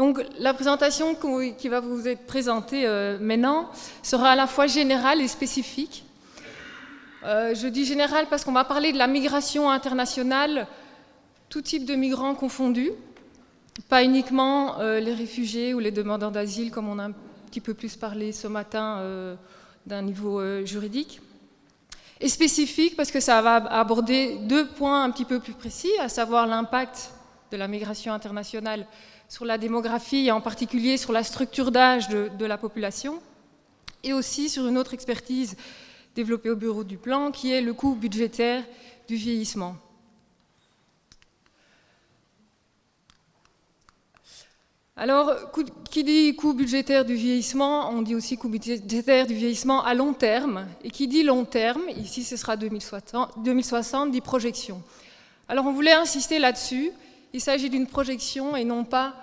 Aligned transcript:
Donc 0.00 0.24
la 0.38 0.54
présentation 0.54 1.14
qui 1.58 1.68
va 1.68 1.80
vous 1.80 2.08
être 2.08 2.24
présentée 2.24 2.86
euh, 2.86 3.18
maintenant 3.20 3.68
sera 4.02 4.30
à 4.30 4.34
la 4.34 4.46
fois 4.46 4.66
générale 4.66 5.20
et 5.20 5.28
spécifique. 5.28 6.06
Euh, 7.26 7.54
je 7.54 7.66
dis 7.66 7.84
générale 7.84 8.24
parce 8.30 8.42
qu'on 8.42 8.52
va 8.52 8.64
parler 8.64 8.92
de 8.92 8.96
la 8.96 9.06
migration 9.06 9.70
internationale, 9.70 10.66
tout 11.50 11.60
type 11.60 11.84
de 11.84 11.94
migrants 11.96 12.34
confondus, 12.34 12.92
pas 13.90 14.02
uniquement 14.02 14.80
euh, 14.80 15.00
les 15.00 15.12
réfugiés 15.12 15.74
ou 15.74 15.80
les 15.80 15.90
demandeurs 15.90 16.30
d'asile 16.30 16.70
comme 16.70 16.88
on 16.88 16.98
a 16.98 17.04
un 17.04 17.12
petit 17.50 17.60
peu 17.60 17.74
plus 17.74 17.94
parlé 17.96 18.32
ce 18.32 18.46
matin 18.48 19.36
d'un 19.84 20.00
niveau 20.00 20.64
juridique. 20.64 21.20
Et 22.22 22.30
spécifique 22.30 22.96
parce 22.96 23.10
que 23.10 23.20
ça 23.20 23.42
va 23.42 23.56
aborder 23.56 24.38
deux 24.44 24.66
points 24.66 25.04
un 25.04 25.10
petit 25.10 25.26
peu 25.26 25.40
plus 25.40 25.52
précis, 25.52 25.92
à 26.00 26.08
savoir 26.08 26.46
l'impact 26.46 27.12
de 27.52 27.58
la 27.58 27.68
migration 27.68 28.14
internationale 28.14 28.86
sur 29.30 29.44
la 29.44 29.58
démographie 29.58 30.26
et 30.26 30.32
en 30.32 30.40
particulier 30.40 30.96
sur 30.96 31.12
la 31.12 31.22
structure 31.22 31.70
d'âge 31.70 32.08
de, 32.08 32.44
la 32.44 32.58
population, 32.58 33.22
et 34.02 34.12
aussi 34.12 34.48
sur 34.48 34.66
une 34.66 34.76
autre 34.76 34.92
expertise 34.92 35.56
développée 36.16 36.50
au 36.50 36.56
bureau 36.56 36.82
du 36.82 36.98
plan, 36.98 37.30
qui 37.30 37.52
est 37.52 37.60
le 37.60 37.72
coût 37.72 37.94
budgétaire 37.94 38.64
du 39.06 39.14
vieillissement. 39.14 39.76
Alors, 44.96 45.32
qui 45.88 46.02
dit 46.02 46.34
coût 46.34 46.52
budgétaire 46.52 47.04
du 47.04 47.14
vieillissement, 47.14 47.88
on 47.90 48.02
dit 48.02 48.16
aussi 48.16 48.36
coût 48.36 48.48
budgétaire 48.48 49.28
du 49.28 49.34
vieillissement 49.34 49.84
à 49.84 49.94
long 49.94 50.12
terme. 50.12 50.66
Et 50.82 50.90
qui 50.90 51.06
dit 51.06 51.22
long 51.22 51.44
terme, 51.44 51.82
ici 51.96 52.24
ce 52.24 52.36
sera 52.36 52.56
2060, 52.56 53.44
2060 53.44 54.10
dit 54.10 54.20
projection. 54.20 54.82
Alors 55.48 55.66
on 55.66 55.72
voulait 55.72 55.92
insister 55.92 56.40
là-dessus 56.40 56.90
il 57.32 57.40
s'agit 57.40 57.70
d'une 57.70 57.86
projection 57.86 58.56
et 58.56 58.64
non 58.64 58.84
pas 58.84 59.14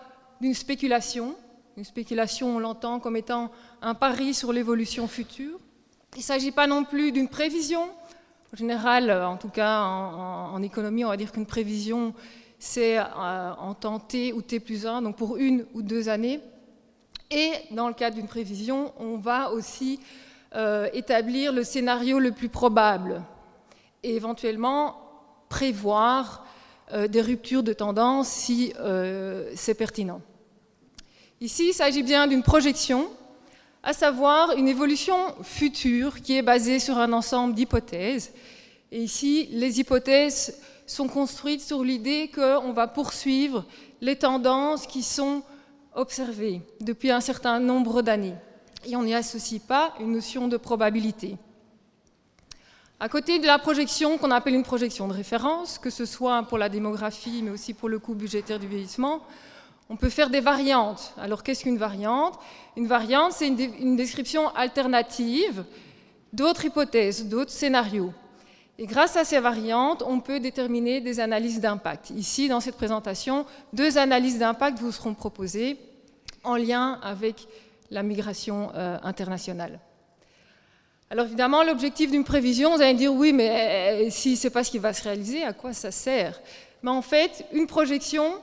d'une 0.41 0.53
spéculation. 0.53 1.35
Une 1.75 1.83
spéculation, 1.83 2.55
on 2.55 2.59
l'entend 2.59 2.99
comme 2.99 3.17
étant 3.17 3.51
un 3.81 3.93
pari 3.93 4.33
sur 4.33 4.53
l'évolution 4.53 5.07
future. 5.07 5.59
Il 6.15 6.19
ne 6.19 6.23
s'agit 6.23 6.51
pas 6.51 6.67
non 6.67 6.83
plus 6.83 7.11
d'une 7.11 7.27
prévision. 7.27 7.89
En 8.53 8.57
général, 8.57 9.11
en 9.11 9.37
tout 9.37 9.49
cas 9.49 9.81
en, 9.81 10.61
économie, 10.63 11.03
on 11.03 11.09
va 11.09 11.17
dire 11.17 11.31
qu'une 11.31 11.45
prévision, 11.45 12.13
c'est 12.59 12.97
euh, 12.97 13.03
en 13.59 13.73
temps 13.73 13.99
T 13.99 14.31
ou 14.31 14.41
T 14.41 14.59
plus 14.59 14.87
1, 14.87 15.01
donc 15.01 15.17
pour 15.17 15.37
une 15.37 15.65
ou 15.73 15.81
deux 15.81 16.07
années. 16.07 16.39
Et 17.29 17.51
dans 17.71 17.89
le 17.89 17.93
cadre 17.93 18.15
d'une 18.15 18.27
prévision, 18.27 18.93
on 18.99 19.17
va 19.17 19.51
aussi 19.51 19.99
euh, 20.55 20.87
établir 20.93 21.51
le 21.51 21.63
scénario 21.65 22.19
le 22.19 22.31
plus 22.31 22.47
probable 22.47 23.21
et 24.01 24.15
éventuellement 24.15 24.95
prévoir 25.49 26.46
euh, 26.93 27.07
des 27.07 27.21
ruptures 27.21 27.63
de 27.63 27.73
tendance 27.73 28.29
si 28.29 28.73
euh, 28.79 29.51
c'est 29.55 29.73
pertinent. 29.73 30.21
Ici, 31.41 31.67
il 31.69 31.73
s'agit 31.73 32.01
bien 32.01 32.27
d'une 32.27 32.43
projection, 32.43 33.09
à 33.83 33.93
savoir 33.93 34.53
une 34.53 34.67
évolution 34.67 35.15
future 35.43 36.21
qui 36.21 36.37
est 36.37 36.41
basée 36.41 36.79
sur 36.79 36.97
un 36.97 37.13
ensemble 37.13 37.53
d'hypothèses. 37.53 38.31
Et 38.91 39.01
ici, 39.01 39.49
les 39.51 39.79
hypothèses 39.79 40.59
sont 40.85 41.07
construites 41.07 41.61
sur 41.61 41.83
l'idée 41.83 42.31
qu'on 42.33 42.71
va 42.71 42.87
poursuivre 42.87 43.65
les 44.01 44.15
tendances 44.15 44.87
qui 44.87 45.03
sont 45.03 45.43
observées 45.93 46.61
depuis 46.79 47.11
un 47.11 47.21
certain 47.21 47.59
nombre 47.59 48.01
d'années. 48.01 48.35
Et 48.85 48.95
on 48.95 49.03
n'y 49.03 49.13
associe 49.13 49.61
pas 49.61 49.93
une 49.99 50.13
notion 50.13 50.47
de 50.47 50.55
probabilité. 50.55 51.37
À 52.99 53.09
côté 53.09 53.37
de 53.37 53.45
la 53.45 53.59
projection 53.59 54.17
qu'on 54.17 54.31
appelle 54.31 54.55
une 54.55 54.63
projection 54.63 55.07
de 55.07 55.13
référence, 55.13 55.77
que 55.77 55.91
ce 55.91 56.03
soit 56.03 56.41
pour 56.43 56.57
la 56.57 56.67
démographie, 56.67 57.41
mais 57.43 57.51
aussi 57.51 57.75
pour 57.75 57.89
le 57.89 57.99
coût 57.99 58.15
budgétaire 58.15 58.57
du 58.57 58.65
vieillissement, 58.65 59.21
on 59.87 59.95
peut 59.95 60.09
faire 60.09 60.31
des 60.31 60.39
variantes. 60.39 61.13
Alors 61.15 61.43
qu'est-ce 61.43 61.61
qu'une 61.61 61.77
variante? 61.77 62.39
Une 62.75 62.87
variante, 62.87 63.33
c'est 63.33 63.47
une, 63.47 63.95
description 63.95 64.49
alternative 64.55 65.63
d'autres 66.33 66.65
hypothèses, 66.65 67.27
d'autres 67.27 67.51
scénarios. 67.51 68.13
Et 68.79 68.87
grâce 68.87 69.15
à 69.15 69.23
ces 69.23 69.39
variantes, 69.39 70.03
on 70.05 70.19
peut 70.19 70.39
déterminer 70.39 70.99
des 70.99 71.19
analyses 71.19 71.59
d'impact. 71.59 72.09
Ici, 72.09 72.49
dans 72.49 72.59
cette 72.59 72.77
présentation, 72.77 73.45
deux 73.73 73.99
analyses 73.99 74.39
d'impact 74.39 74.79
vous 74.79 74.91
seront 74.91 75.13
proposées 75.13 75.77
en 76.43 76.55
lien 76.55 76.99
avec 77.03 77.47
la 77.91 78.01
migration 78.01 78.71
euh, 78.73 78.97
internationale. 79.03 79.79
Alors 81.09 81.25
évidemment, 81.25 81.63
l'objectif 81.63 82.11
d'une 82.11 82.25
prévision, 82.25 82.75
vous 82.75 82.81
allez 82.81 82.93
me 82.93 82.97
dire 82.97 83.13
oui, 83.13 83.31
mais 83.31 84.07
euh, 84.07 84.09
si 84.09 84.35
ce 84.35 84.47
n'est 84.47 84.51
pas 84.51 84.65
ce 84.65 84.71
qui 84.71 84.77
va 84.77 84.91
se 84.91 85.03
réaliser, 85.03 85.41
à 85.41 85.53
quoi 85.53 85.71
ça 85.71 85.89
sert? 85.89 86.41
Mais 86.83 86.91
en 86.91 87.01
fait, 87.01 87.45
une 87.53 87.65
projection 87.65 88.33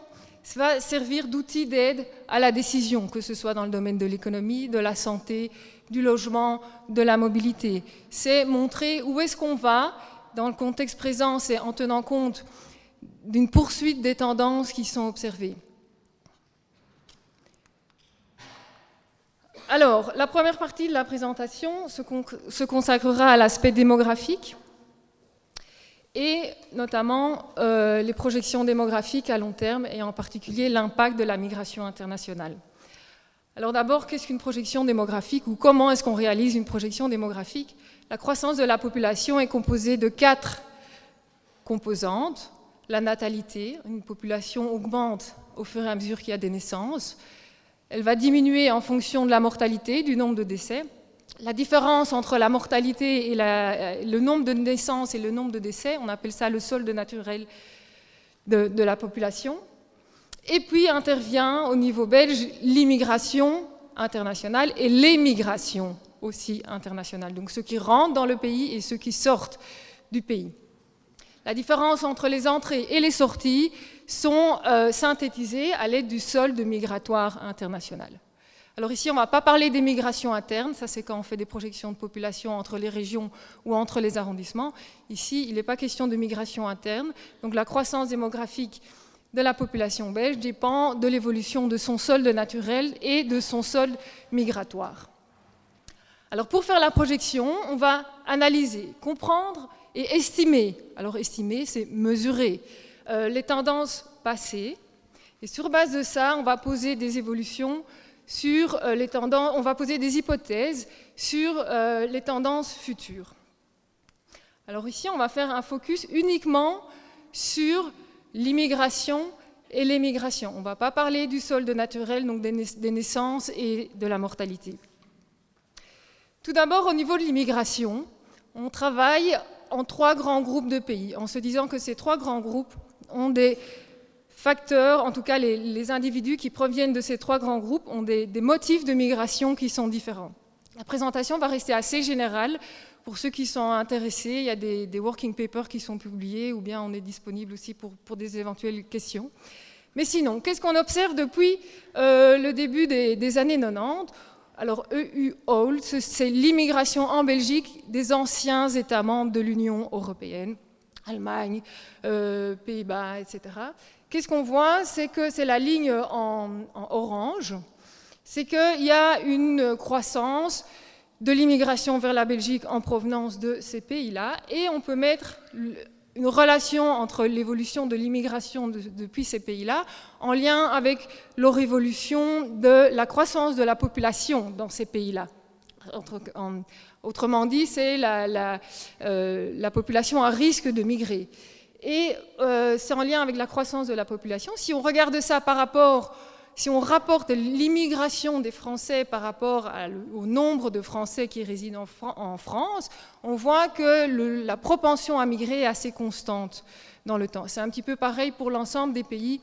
va 0.57 0.81
servir 0.81 1.29
d'outil 1.29 1.67
d'aide 1.67 2.07
à 2.27 2.39
la 2.39 2.53
décision, 2.53 3.07
que 3.07 3.21
ce 3.21 3.35
soit 3.35 3.53
dans 3.53 3.65
le 3.65 3.71
domaine 3.71 3.99
de 3.99 4.07
l'économie, 4.07 4.71
de 4.71 4.79
la 4.79 4.95
santé, 4.95 5.51
du 5.91 6.01
logement, 6.01 6.63
de 6.89 7.03
la 7.03 7.19
mobilité. 7.19 7.83
C'est 8.09 8.47
montrer 8.47 9.03
où 9.03 9.21
est-ce 9.21 9.37
qu'on 9.37 9.57
va 9.57 9.95
dans 10.35 10.49
le 10.49 10.55
contexte 10.55 10.99
présent, 10.99 11.39
c'est 11.39 11.59
en 11.59 11.75
tenant 11.75 12.03
compte 12.03 12.47
d'une 13.25 13.51
poursuite 13.51 14.01
des 14.01 14.15
tendances 14.15 14.73
qui 14.73 14.87
sont 14.87 15.07
observées. 15.07 15.55
Alors, 19.69 20.13
la 20.15 20.27
première 20.27 20.59
partie 20.59 20.89
de 20.89 20.93
la 20.93 21.05
présentation 21.05 21.89
se, 21.89 22.65
consacrera 22.65 23.29
à 23.29 23.37
l'aspect 23.37 23.73
démographique 23.73 24.57
et 26.15 26.51
notamment 26.73 27.51
euh, 27.59 28.03
les 28.03 28.13
projections 28.13 28.65
démographiques 28.65 29.31
à 29.31 29.39
long 29.39 29.53
terme 29.53 29.87
et 29.87 30.03
en 30.03 30.13
particulier 30.13 30.69
l'impact 30.69 31.19
de 31.19 31.25
la 31.25 31.37
migration 31.37 31.87
internationale. 31.87 32.57
Alors 33.57 33.73
d'abord, 33.73 34.07
qu'est-ce 34.07 34.27
qu'une 34.27 34.39
projection 34.39 34.85
démographique 34.85 35.47
ou 35.47 35.57
comment 35.57 35.91
est-ce 35.91 36.05
qu'on 36.05 36.15
réalise 36.15 36.57
une 36.57 36.65
projection 36.65 37.09
démographique? 37.09 37.75
La 38.11 38.19
croissance 38.19 38.59
de 38.59 38.65
la 38.65 38.79
population 38.79 39.41
est 39.41 39.47
composée 39.47 39.97
de 39.97 40.09
quatre 40.09 40.63
composantes. 41.65 42.53
La 42.89 43.01
natalité, 43.01 43.79
une 43.87 44.03
population 44.03 44.73
augmente 44.73 45.35
au 45.57 45.65
fur 45.65 45.83
et 45.83 45.89
à 45.89 45.95
mesure 45.95 46.19
qu'il 46.19 46.29
y 46.29 46.33
a 46.33 46.39
des 46.39 46.51
naissances. 46.51 47.17
Elle 47.89 48.03
va 48.03 48.17
diminuer 48.17 48.71
en 48.71 48.81
fonction 48.81 49.25
de 49.25 49.31
la 49.31 49.41
mortalité, 49.41 50.03
du 50.03 50.17
nombre 50.17 50.35
de 50.35 50.43
décès. 50.43 50.85
La 51.41 51.53
différence 51.53 52.13
entre 52.13 52.39
la 52.39 52.49
mortalité 52.49 53.31
et 53.31 53.41
euh, 53.41 54.05
le 54.05 54.21
nombre 54.21 54.45
de 54.45 54.53
naissances 54.53 55.15
et 55.15 55.19
le 55.19 55.31
nombre 55.31 55.53
de 55.53 55.59
décès, 55.59 55.99
on 56.01 56.09
appelle 56.09 56.33
ça 56.33 56.49
le 56.49 56.61
solde 56.61 56.89
naturel 56.91 57.47
de, 58.47 58.69
de 58.69 58.83
la 58.83 58.97
population. 58.97 59.59
Et 60.49 60.61
puis 60.61 60.89
intervient 60.89 61.65
au 61.69 61.77
niveau 61.77 62.07
belge 62.07 62.47
l'immigration 62.63 63.67
internationale 63.97 64.73
et 64.77 64.89
l'émigration 64.89 65.97
aussi 66.21 66.63
internationale, 66.67 67.35
donc 67.35 67.51
ceux 67.51 67.63
qui 67.63 67.79
rentrent 67.79 68.15
dans 68.15 68.27
le 68.27 68.37
pays 68.37 68.75
et 68.75 68.81
ceux 68.81 68.97
qui 68.97 69.13
sortent 69.13 69.59
du 70.11 70.23
pays. 70.23 70.53
La 71.45 71.55
différence 71.55 72.05
entre 72.05 72.29
les 72.29 72.49
entrées 72.49 72.87
et 72.91 73.01
les 73.01 73.11
sorties, 73.11 73.71
sont 74.07 74.61
euh, 74.67 74.93
synthétisés 74.93 75.73
à 75.75 75.89
l'aide 75.89 76.09
du 76.09 76.21
solde 76.21 76.61
migratoire 76.61 77.43
international. 77.43 78.11
Alors 78.77 78.91
ici, 78.91 79.09
on 79.09 79.15
ne 79.15 79.21
va 79.21 79.29
pas 79.29 79.41
parler 79.41 79.71
des 79.71 79.81
migrations 79.81 80.35
internes, 80.35 80.75
ça 80.75 80.89
c'est 80.89 81.05
quand 81.05 81.19
on 81.19 81.23
fait 81.23 81.37
des 81.37 81.45
projections 81.45 81.93
de 81.93 81.97
population 81.97 82.59
entre 82.59 82.77
les 82.77 82.89
régions 82.89 83.31
ou 83.65 83.75
entre 83.75 84.01
les 84.01 84.19
arrondissements. 84.19 84.75
Ici, 85.11 85.47
il 85.49 85.55
n'est 85.55 85.63
pas 85.63 85.77
question 85.77 86.09
de 86.09 86.17
migration 86.17 86.67
interne, 86.67 87.13
donc 87.43 87.55
la 87.55 87.65
croissance 87.65 88.09
démographique 88.09 88.83
de 89.33 89.43
la 89.43 89.55
population 89.55 90.11
belge 90.11 90.39
dépend 90.39 90.95
de 90.95 91.07
l'évolution 91.07 91.69
de 91.69 91.77
son 91.77 91.99
solde 91.99 92.27
naturel 92.27 92.97
et 93.01 93.23
de 93.23 93.41
son 93.41 93.63
solde 93.63 93.97
migratoire. 94.33 95.09
Alors 96.33 96.49
pour 96.49 96.65
faire 96.65 96.81
la 96.81 96.91
projection, 96.91 97.53
on 97.69 97.77
va 97.77 98.05
analyser, 98.27 98.93
comprendre 99.01 99.69
et 99.95 100.17
estimer. 100.17 100.77
Alors 100.97 101.17
estimer, 101.17 101.67
c'est 101.67 101.87
mesurer. 101.87 102.61
Euh, 103.09 103.29
les 103.29 103.43
tendances 103.43 104.09
passées. 104.23 104.79
Et 105.43 105.47
sur 105.47 105.69
base 105.69 105.93
de 105.93 106.03
ça, 106.03 106.37
on 106.39 106.43
va 106.43 106.57
poser 106.57 106.97
des 106.97 107.19
évolutions 107.19 107.85
sur 108.27 108.83
euh, 108.83 108.95
les 108.95 109.09
tendances, 109.09 109.53
on 109.57 109.61
va 109.61 109.75
poser 109.75 109.99
des 109.99 110.17
hypothèses 110.17 110.89
sur 111.15 111.53
euh, 111.59 112.07
les 112.07 112.23
tendances 112.23 112.73
futures. 112.73 113.35
Alors 114.67 114.89
ici, 114.89 115.11
on 115.11 115.19
va 115.19 115.29
faire 115.29 115.51
un 115.51 115.61
focus 115.61 116.07
uniquement 116.11 116.81
sur 117.33 117.93
l'immigration 118.33 119.31
et 119.71 119.85
l'émigration. 119.85 120.55
On 120.57 120.61
ne 120.61 120.65
va 120.65 120.77
pas 120.77 120.91
parler 120.91 121.27
du 121.27 121.41
solde 121.41 121.69
naturel, 121.69 122.25
donc 122.25 122.41
des 122.41 122.91
naissances 122.91 123.51
et 123.51 123.91
de 123.97 124.07
la 124.07 124.17
mortalité. 124.17 124.79
Tout 126.43 126.55
d'abord, 126.55 126.87
au 126.87 126.95
niveau 126.95 127.19
de 127.19 127.23
l'immigration, 127.23 128.07
on 128.55 128.71
travaille 128.71 129.39
en 129.75 129.85
trois 129.85 130.15
grands 130.15 130.41
groupes 130.41 130.69
de 130.69 130.79
pays, 130.79 131.17
en 131.17 131.27
se 131.27 131.39
disant 131.39 131.67
que 131.67 131.79
ces 131.79 131.95
trois 131.95 132.17
grands 132.17 132.41
groupes 132.41 132.75
ont 133.11 133.31
des 133.31 133.59
facteurs, 134.29 135.05
en 135.05 135.11
tout 135.11 135.23
cas 135.23 135.39
les, 135.39 135.91
individus 135.91 136.37
qui 136.37 136.51
proviennent 136.51 136.93
de 136.93 137.01
ces 137.01 137.19
trois 137.19 137.39
grands 137.39 137.59
groupes 137.59 137.89
ont 137.89 138.03
des, 138.03 138.29
motifs 138.41 138.85
de 138.85 138.93
migration 138.93 139.55
qui 139.55 139.69
sont 139.69 139.89
différents. 139.89 140.33
La 140.77 140.85
présentation 140.85 141.39
va 141.39 141.49
rester 141.49 141.73
assez 141.73 142.03
générale. 142.03 142.59
Pour 143.05 143.19
ceux 143.19 143.31
qui 143.31 143.47
sont 143.47 143.71
intéressés, 143.71 144.31
il 144.31 144.45
y 144.45 144.51
a 144.51 144.57
des, 144.57 145.01
working 145.01 145.35
papers 145.35 145.69
qui 145.69 145.81
sont 145.81 145.99
publiés 145.99 146.53
ou 146.53 146.61
bien 146.61 146.81
on 146.81 146.93
est 146.93 147.01
disponible 147.01 147.53
aussi 147.53 147.75
pour, 147.75 148.17
des 148.17 148.39
éventuelles 148.39 148.85
questions. 148.85 149.31
Mais 149.97 150.05
sinon, 150.05 150.41
qu'est-ce 150.41 150.61
qu'on 150.61 150.77
observe 150.77 151.15
depuis 151.15 151.59
le 151.95 152.53
début 152.53 152.87
des, 152.87 153.39
années 153.39 153.59
90 153.59 154.13
alors, 154.57 154.87
EU 154.93 155.35
Old, 155.47 155.83
c'est 155.83 156.31
l'immigration 156.31 157.05
en 157.05 157.25
Belgique 157.25 157.85
des 157.89 158.13
anciens 158.13 158.69
États 158.69 159.03
membres 159.03 159.33
de 159.33 159.41
l'Union 159.41 159.89
européenne, 159.91 160.57
Allemagne, 161.07 161.61
Pays-Bas, 162.03 163.21
etc. 163.21 163.41
Qu'est-ce 164.09 164.29
qu'on 164.29 164.45
voit? 164.45 164.85
C'est 164.85 165.09
que 165.09 165.29
c'est 165.31 165.45
la 165.45 165.59
ligne 165.59 165.93
en 165.93 166.51
orange, 166.75 167.55
c'est 168.23 168.45
qu'il 168.45 168.85
y 168.85 168.93
a 168.93 169.21
une 169.21 169.77
croissance 169.77 170.65
de 171.21 171.33
l'immigration 171.33 171.99
vers 171.99 172.13
la 172.13 172.25
Belgique 172.25 172.65
en 172.69 172.81
provenance 172.81 173.39
de 173.39 173.59
ces 173.61 173.81
pays-là, 173.81 174.37
et 174.51 174.69
on 174.69 174.81
peut 174.81 174.97
mettre 174.97 175.41
une 176.17 176.27
relation 176.29 176.91
entre 176.91 177.25
l'évolution 177.27 177.87
de 177.87 177.97
l'immigration 177.97 178.69
depuis 178.69 179.25
ces 179.25 179.41
pays-là 179.41 179.85
en 180.21 180.33
lien 180.33 180.67
avec 180.69 181.09
leur 181.37 181.59
évolution 181.59 182.49
de 182.49 182.95
la 182.95 183.07
croissance 183.07 183.57
de 183.57 183.65
la 183.65 183.77
population 183.77 184.51
dans 184.51 184.69
ces 184.69 184.87
pays-là. 184.87 185.27
Autrement 187.03 187.47
dit, 187.47 187.67
c'est 187.67 187.97
la, 187.97 188.61
euh, 189.03 189.71
population 189.71 190.23
à 190.23 190.31
risque 190.31 190.69
de 190.69 190.83
migrer. 190.83 191.29
Et 191.83 192.13
euh, 192.41 192.77
c'est 192.79 192.95
en 192.95 193.03
lien 193.03 193.21
avec 193.21 193.37
la 193.37 193.47
croissance 193.47 193.89
de 193.89 193.95
la 193.95 194.07
population. 194.07 194.53
Si 194.57 194.73
on 194.73 194.81
regarde 194.81 195.21
ça 195.21 195.41
par 195.41 195.57
rapport 195.57 196.17
si 196.57 196.71
on 196.71 196.81
rapporte 196.81 197.31
l'immigration 197.31 198.41
des 198.41 198.51
Français 198.51 199.05
par 199.05 199.23
rapport 199.23 199.71
au 200.15 200.27
nombre 200.27 200.71
de 200.71 200.81
Français 200.81 201.27
qui 201.27 201.43
résident 201.43 201.87
en, 202.01 202.37
France, 202.37 202.91
on 203.23 203.35
voit 203.35 203.69
que 203.69 204.45
la 204.45 204.57
propension 204.57 205.19
à 205.19 205.27
migrer 205.27 205.63
est 205.63 205.67
assez 205.67 205.91
constante 205.91 206.65
dans 207.07 207.19
le 207.19 207.27
temps. 207.27 207.49
C'est 207.49 207.61
un 207.61 207.69
petit 207.69 207.83
peu 207.83 207.97
pareil 207.97 208.31
pour 208.31 208.51
l'ensemble 208.51 208.93
des 208.93 209.03
pays, 209.03 209.41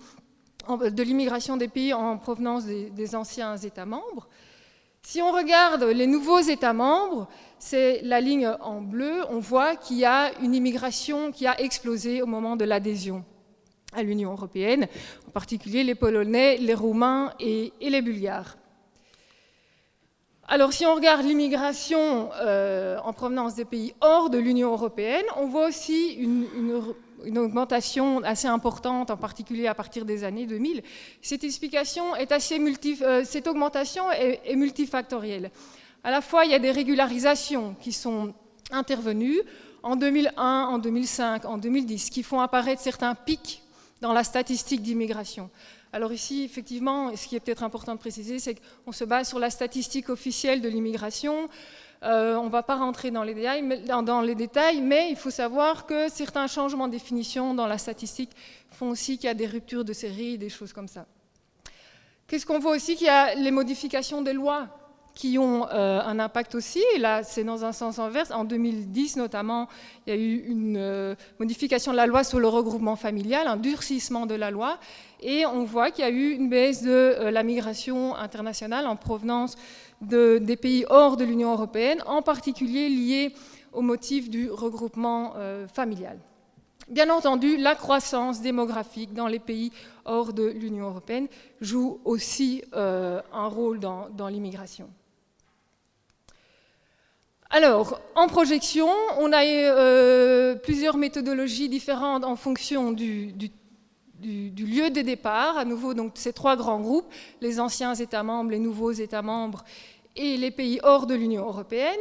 de 0.70 1.04
l'immigration 1.04 1.58
des 1.58 1.68
pays 1.68 1.94
en 1.94 2.18
provenance 2.18 2.66
des, 2.66 3.16
anciens 3.16 3.58
États 3.58 3.86
membres. 3.86 4.28
Si 5.04 5.22
on 5.22 5.32
regarde 5.32 5.84
les 5.84 6.08
nouveaux 6.08 6.40
États 6.40 6.74
membres, 6.74 7.28
c'est 7.60 8.02
la 8.04 8.22
ligne 8.22 8.48
en 8.62 8.82
bleu, 8.82 9.24
on 9.30 9.40
voit 9.40 9.76
qu'il 9.76 9.98
y 9.98 10.06
a 10.06 10.32
une 10.42 10.54
immigration 10.54 11.32
qui 11.32 11.48
a 11.48 11.60
explosé 11.60 12.22
au 12.22 12.28
moment 12.28 12.56
de 12.56 12.66
l'adhésion 12.66 13.26
à 13.94 14.04
l'Union 14.04 14.32
européenne, 14.32 14.88
en 15.28 15.32
particulier 15.32 15.84
les 15.84 15.96
Polonais, 15.96 16.58
les 16.58 16.74
Roumains 16.74 17.34
et, 17.40 17.74
les 17.82 18.02
Bulgares. 18.02 18.58
Alors 20.48 20.74
si 20.74 20.86
on 20.86 20.96
regarde 20.96 21.26
l'immigration 21.26 22.30
euh, 22.42 22.98
en 23.04 23.14
provenance 23.14 23.56
des 23.56 23.66
pays 23.66 23.94
hors 24.02 24.30
de 24.30 24.38
l'Union 24.38 24.72
européenne, 24.72 25.26
on 25.38 25.48
voit 25.48 25.68
aussi 25.68 26.14
une, 26.14 27.38
augmentation 27.38 28.22
assez 28.24 28.48
importante, 28.48 29.12
en 29.12 29.18
particulier 29.18 29.68
à 29.68 29.76
partir 29.76 30.06
des 30.06 30.24
années 30.24 30.48
2000. 30.48 30.82
Cette, 31.22 31.44
explication 31.44 32.16
est 32.16 32.32
assez 32.32 32.60
euh, 32.60 33.24
cette 33.24 33.48
augmentation 33.48 34.12
est, 34.12 34.42
est 34.44 34.56
multifactorielle. 34.56 35.52
À 36.04 36.10
la 36.10 36.22
fois, 36.22 36.46
il 36.46 36.52
y 36.52 36.56
a 36.56 36.60
des 36.60 36.72
régularisations 36.72 37.76
qui 37.80 37.92
sont 37.92 38.34
intervenues 38.72 39.40
en 39.84 39.96
2001, 39.96 40.66
en 40.66 40.80
2005, 40.80 41.46
en 41.46 41.58
2010, 41.58 42.10
qui 42.10 42.24
font 42.24 42.40
apparaître 42.40 42.82
certains 42.82 43.16
pics 43.16 43.61
dans 44.02 44.14
la 44.14 44.24
statistique 44.24 44.82
d'immigration. 44.82 45.50
Alors 45.94 46.12
ici, 46.12 46.44
effectivement, 46.44 47.16
ce 47.16 47.28
qui 47.28 47.36
est 47.36 47.40
peut-être 47.40 47.64
important 47.64 47.94
de 47.94 48.00
préciser, 48.00 48.40
c'est 48.40 48.56
qu'on 48.86 48.92
se 48.92 49.04
base 49.04 49.30
sur 49.30 49.40
la 49.40 49.50
statistique 49.50 50.10
officielle 50.10 50.62
de 50.62 50.70
l'immigration. 50.70 51.50
Euh, 52.04 52.36
on 52.36 52.46
ne 52.46 52.50
va 52.50 52.64
pas 52.64 52.78
rentrer 52.78 53.12
dans 53.12 53.24
les, 53.24 53.36
détails, 53.36 53.62
mais, 53.62 53.80
dans, 53.80 54.22
les 54.22 54.34
détails, 54.34 54.82
mais 54.82 55.10
il 55.12 55.16
faut 55.16 55.30
savoir 55.30 55.86
que 55.86 56.10
certains 56.10 56.48
changements 56.48 56.88
de 56.88 56.94
définition 56.94 57.54
dans 57.54 57.68
la 57.68 57.78
statistique 57.78 58.32
font 58.72 58.90
aussi 58.90 59.18
qu'il 59.18 59.28
y 59.28 59.30
a 59.30 59.36
des 59.36 59.46
ruptures 59.46 59.86
de 59.86 59.94
série, 59.94 60.38
des 60.38 60.50
choses 60.50 60.74
comme 60.74 60.88
ça. 60.88 61.06
Qu'est-ce 62.26 62.46
qu'on 62.46 62.60
voit 62.60 62.76
aussi 62.76 62.96
Qu'il 62.96 63.08
y 63.08 63.10
a 63.10 63.36
les 63.36 63.52
modifications 63.52 64.22
des 64.22 64.34
lois 64.34 64.68
qui 65.14 65.38
ont 65.38 65.68
euh, 65.70 66.02
un 66.02 66.20
impact 66.20 66.56
aussi. 66.56 66.84
Et 66.96 67.00
là, 67.00 67.24
c'est 67.24 67.44
dans 67.44 67.66
un 67.66 67.72
sens 67.72 68.00
inverse. 68.00 68.32
En 68.32 68.44
2010, 68.44 69.18
notamment, 69.18 69.68
il 70.06 70.14
y 70.14 70.18
a 70.18 70.20
eu 70.20 70.44
une 70.48 70.78
euh, 70.78 71.16
modification 71.40 71.92
de 71.92 71.98
la 71.98 72.08
loi 72.08 72.24
sur 72.24 72.40
le 72.40 72.48
regroupement 72.48 72.96
familial, 72.96 73.48
un 73.48 73.58
durcissement 73.58 74.26
de 74.26 74.36
la 74.36 74.52
loi. 74.52 74.80
Et 75.22 75.46
on 75.46 75.64
voit 75.64 75.92
qu'il 75.92 76.04
y 76.04 76.08
a 76.08 76.12
eu 76.12 76.32
une 76.32 76.50
baisse 76.50 76.82
de 76.82 76.90
euh, 76.90 77.32
la 77.32 77.44
migration 77.44 78.16
internationale 78.16 78.88
en 78.88 78.96
provenance 78.96 79.56
de, 80.02 80.40
des 80.40 80.56
pays 80.56 80.86
hors 80.90 81.18
de 81.18 81.26
l'Union 81.26 81.52
européenne, 81.52 82.02
en 82.08 82.22
particulier 82.22 82.90
liée 82.90 83.34
au 83.74 83.82
motif 83.82 84.30
du 84.30 84.50
regroupement 84.50 85.36
familial. 85.74 86.18
Bien 86.90 87.10
entendu, 87.10 87.56
la 87.56 87.74
croissance 87.74 88.42
démographique 88.42 89.14
dans 89.14 89.28
les 89.28 89.40
pays 89.40 89.72
hors 90.04 90.34
de 90.34 90.44
l'Union 90.44 90.90
européenne 90.90 91.28
joue 91.62 92.02
aussi 92.04 92.64
un 92.74 93.48
rôle 93.48 93.80
dans 93.80 94.28
l'immigration. 94.28 94.90
Alors, 97.54 98.00
en 98.16 98.28
projection, 98.28 98.88
on 99.20 99.34
a 99.34 99.44
euh, 99.44 100.56
plusieurs 100.56 100.96
méthodologies 100.96 101.68
différentes 101.68 102.24
en 102.24 102.38
fonction 102.38 102.94
du, 102.94 103.34
lieu 104.24 104.90
de 104.90 105.02
départ. 105.02 105.58
À 105.58 105.66
nouveau, 105.66 105.94
ces 106.14 106.32
trois 106.32 106.56
grands 106.56 106.80
groupes, 106.80 107.12
les 107.42 107.60
anciens 107.60 107.94
États 107.94 108.24
membres, 108.24 108.52
les 108.52 108.60
nouveaux 108.60 108.94
États 108.94 109.22
membres 109.22 109.66
et 110.16 110.38
les 110.38 110.52
pays 110.52 110.80
hors 110.84 111.06
de 111.08 111.14
l'Union 111.14 111.46
européenne. 111.46 112.00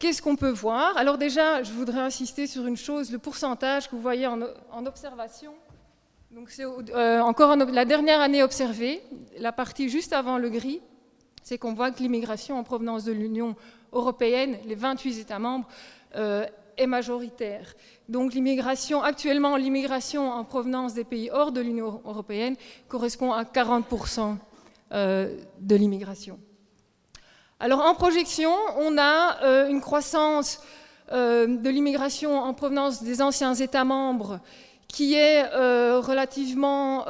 Qu'est-ce 0.00 0.20
qu'on 0.20 0.34
peut 0.34 0.50
voir? 0.50 0.96
Alors 0.96 1.16
déjà, 1.16 1.62
je 1.62 1.70
voudrais 1.70 2.00
insister 2.00 2.48
sur 2.48 2.66
une 2.66 2.76
chose, 2.76 3.12
le 3.12 3.18
pourcentage 3.18 3.88
que 3.88 3.94
vous 3.94 4.02
voyez 4.02 4.26
en, 4.26 4.40
observation. 4.84 5.52
Donc 6.32 6.50
c'est 6.50 6.64
euh, 6.64 7.20
encore 7.20 7.54
la 7.54 7.84
dernière 7.84 8.20
année 8.20 8.42
observée, 8.42 9.00
la 9.38 9.52
partie 9.52 9.88
juste 9.88 10.12
avant 10.12 10.38
le 10.38 10.50
gris, 10.50 10.80
c'est 11.44 11.56
qu'on 11.56 11.72
voit 11.72 11.92
que 11.92 12.02
l'immigration 12.02 12.58
en 12.58 12.64
provenance 12.64 13.04
de 13.04 13.12
l'Union 13.12 13.54
les 13.92 14.74
28 14.74 15.18
États 15.20 15.38
membres, 15.38 15.66
euh, 16.16 16.46
est 16.78 16.86
majoritaire. 16.86 17.74
Donc 18.08 18.32
l'immigration, 18.32 19.02
actuellement, 19.02 19.56
l'immigration 19.56 20.30
en 20.30 20.42
provenance 20.42 20.94
des 20.94 21.04
pays 21.04 21.28
hors 21.30 21.52
de 21.52 21.60
l'Union 21.60 22.00
européenne 22.06 22.56
correspond 22.88 23.30
à 23.30 23.44
40% 23.44 24.36
euh, 24.92 25.36
de 25.60 25.76
l'immigration. 25.76 26.38
Alors 27.60 27.82
en 27.82 27.94
projection, 27.94 28.52
on 28.78 28.96
a 28.96 29.42
euh, 29.42 29.68
une 29.68 29.82
croissance 29.82 30.60
de 31.10 31.68
l'immigration 31.68 32.38
en 32.38 32.54
provenance 32.54 33.02
des 33.02 33.20
anciens 33.20 33.54
États 33.54 33.84
membres 33.84 34.40
qui 34.88 35.12
est 35.12 35.42
relativement 35.44 37.04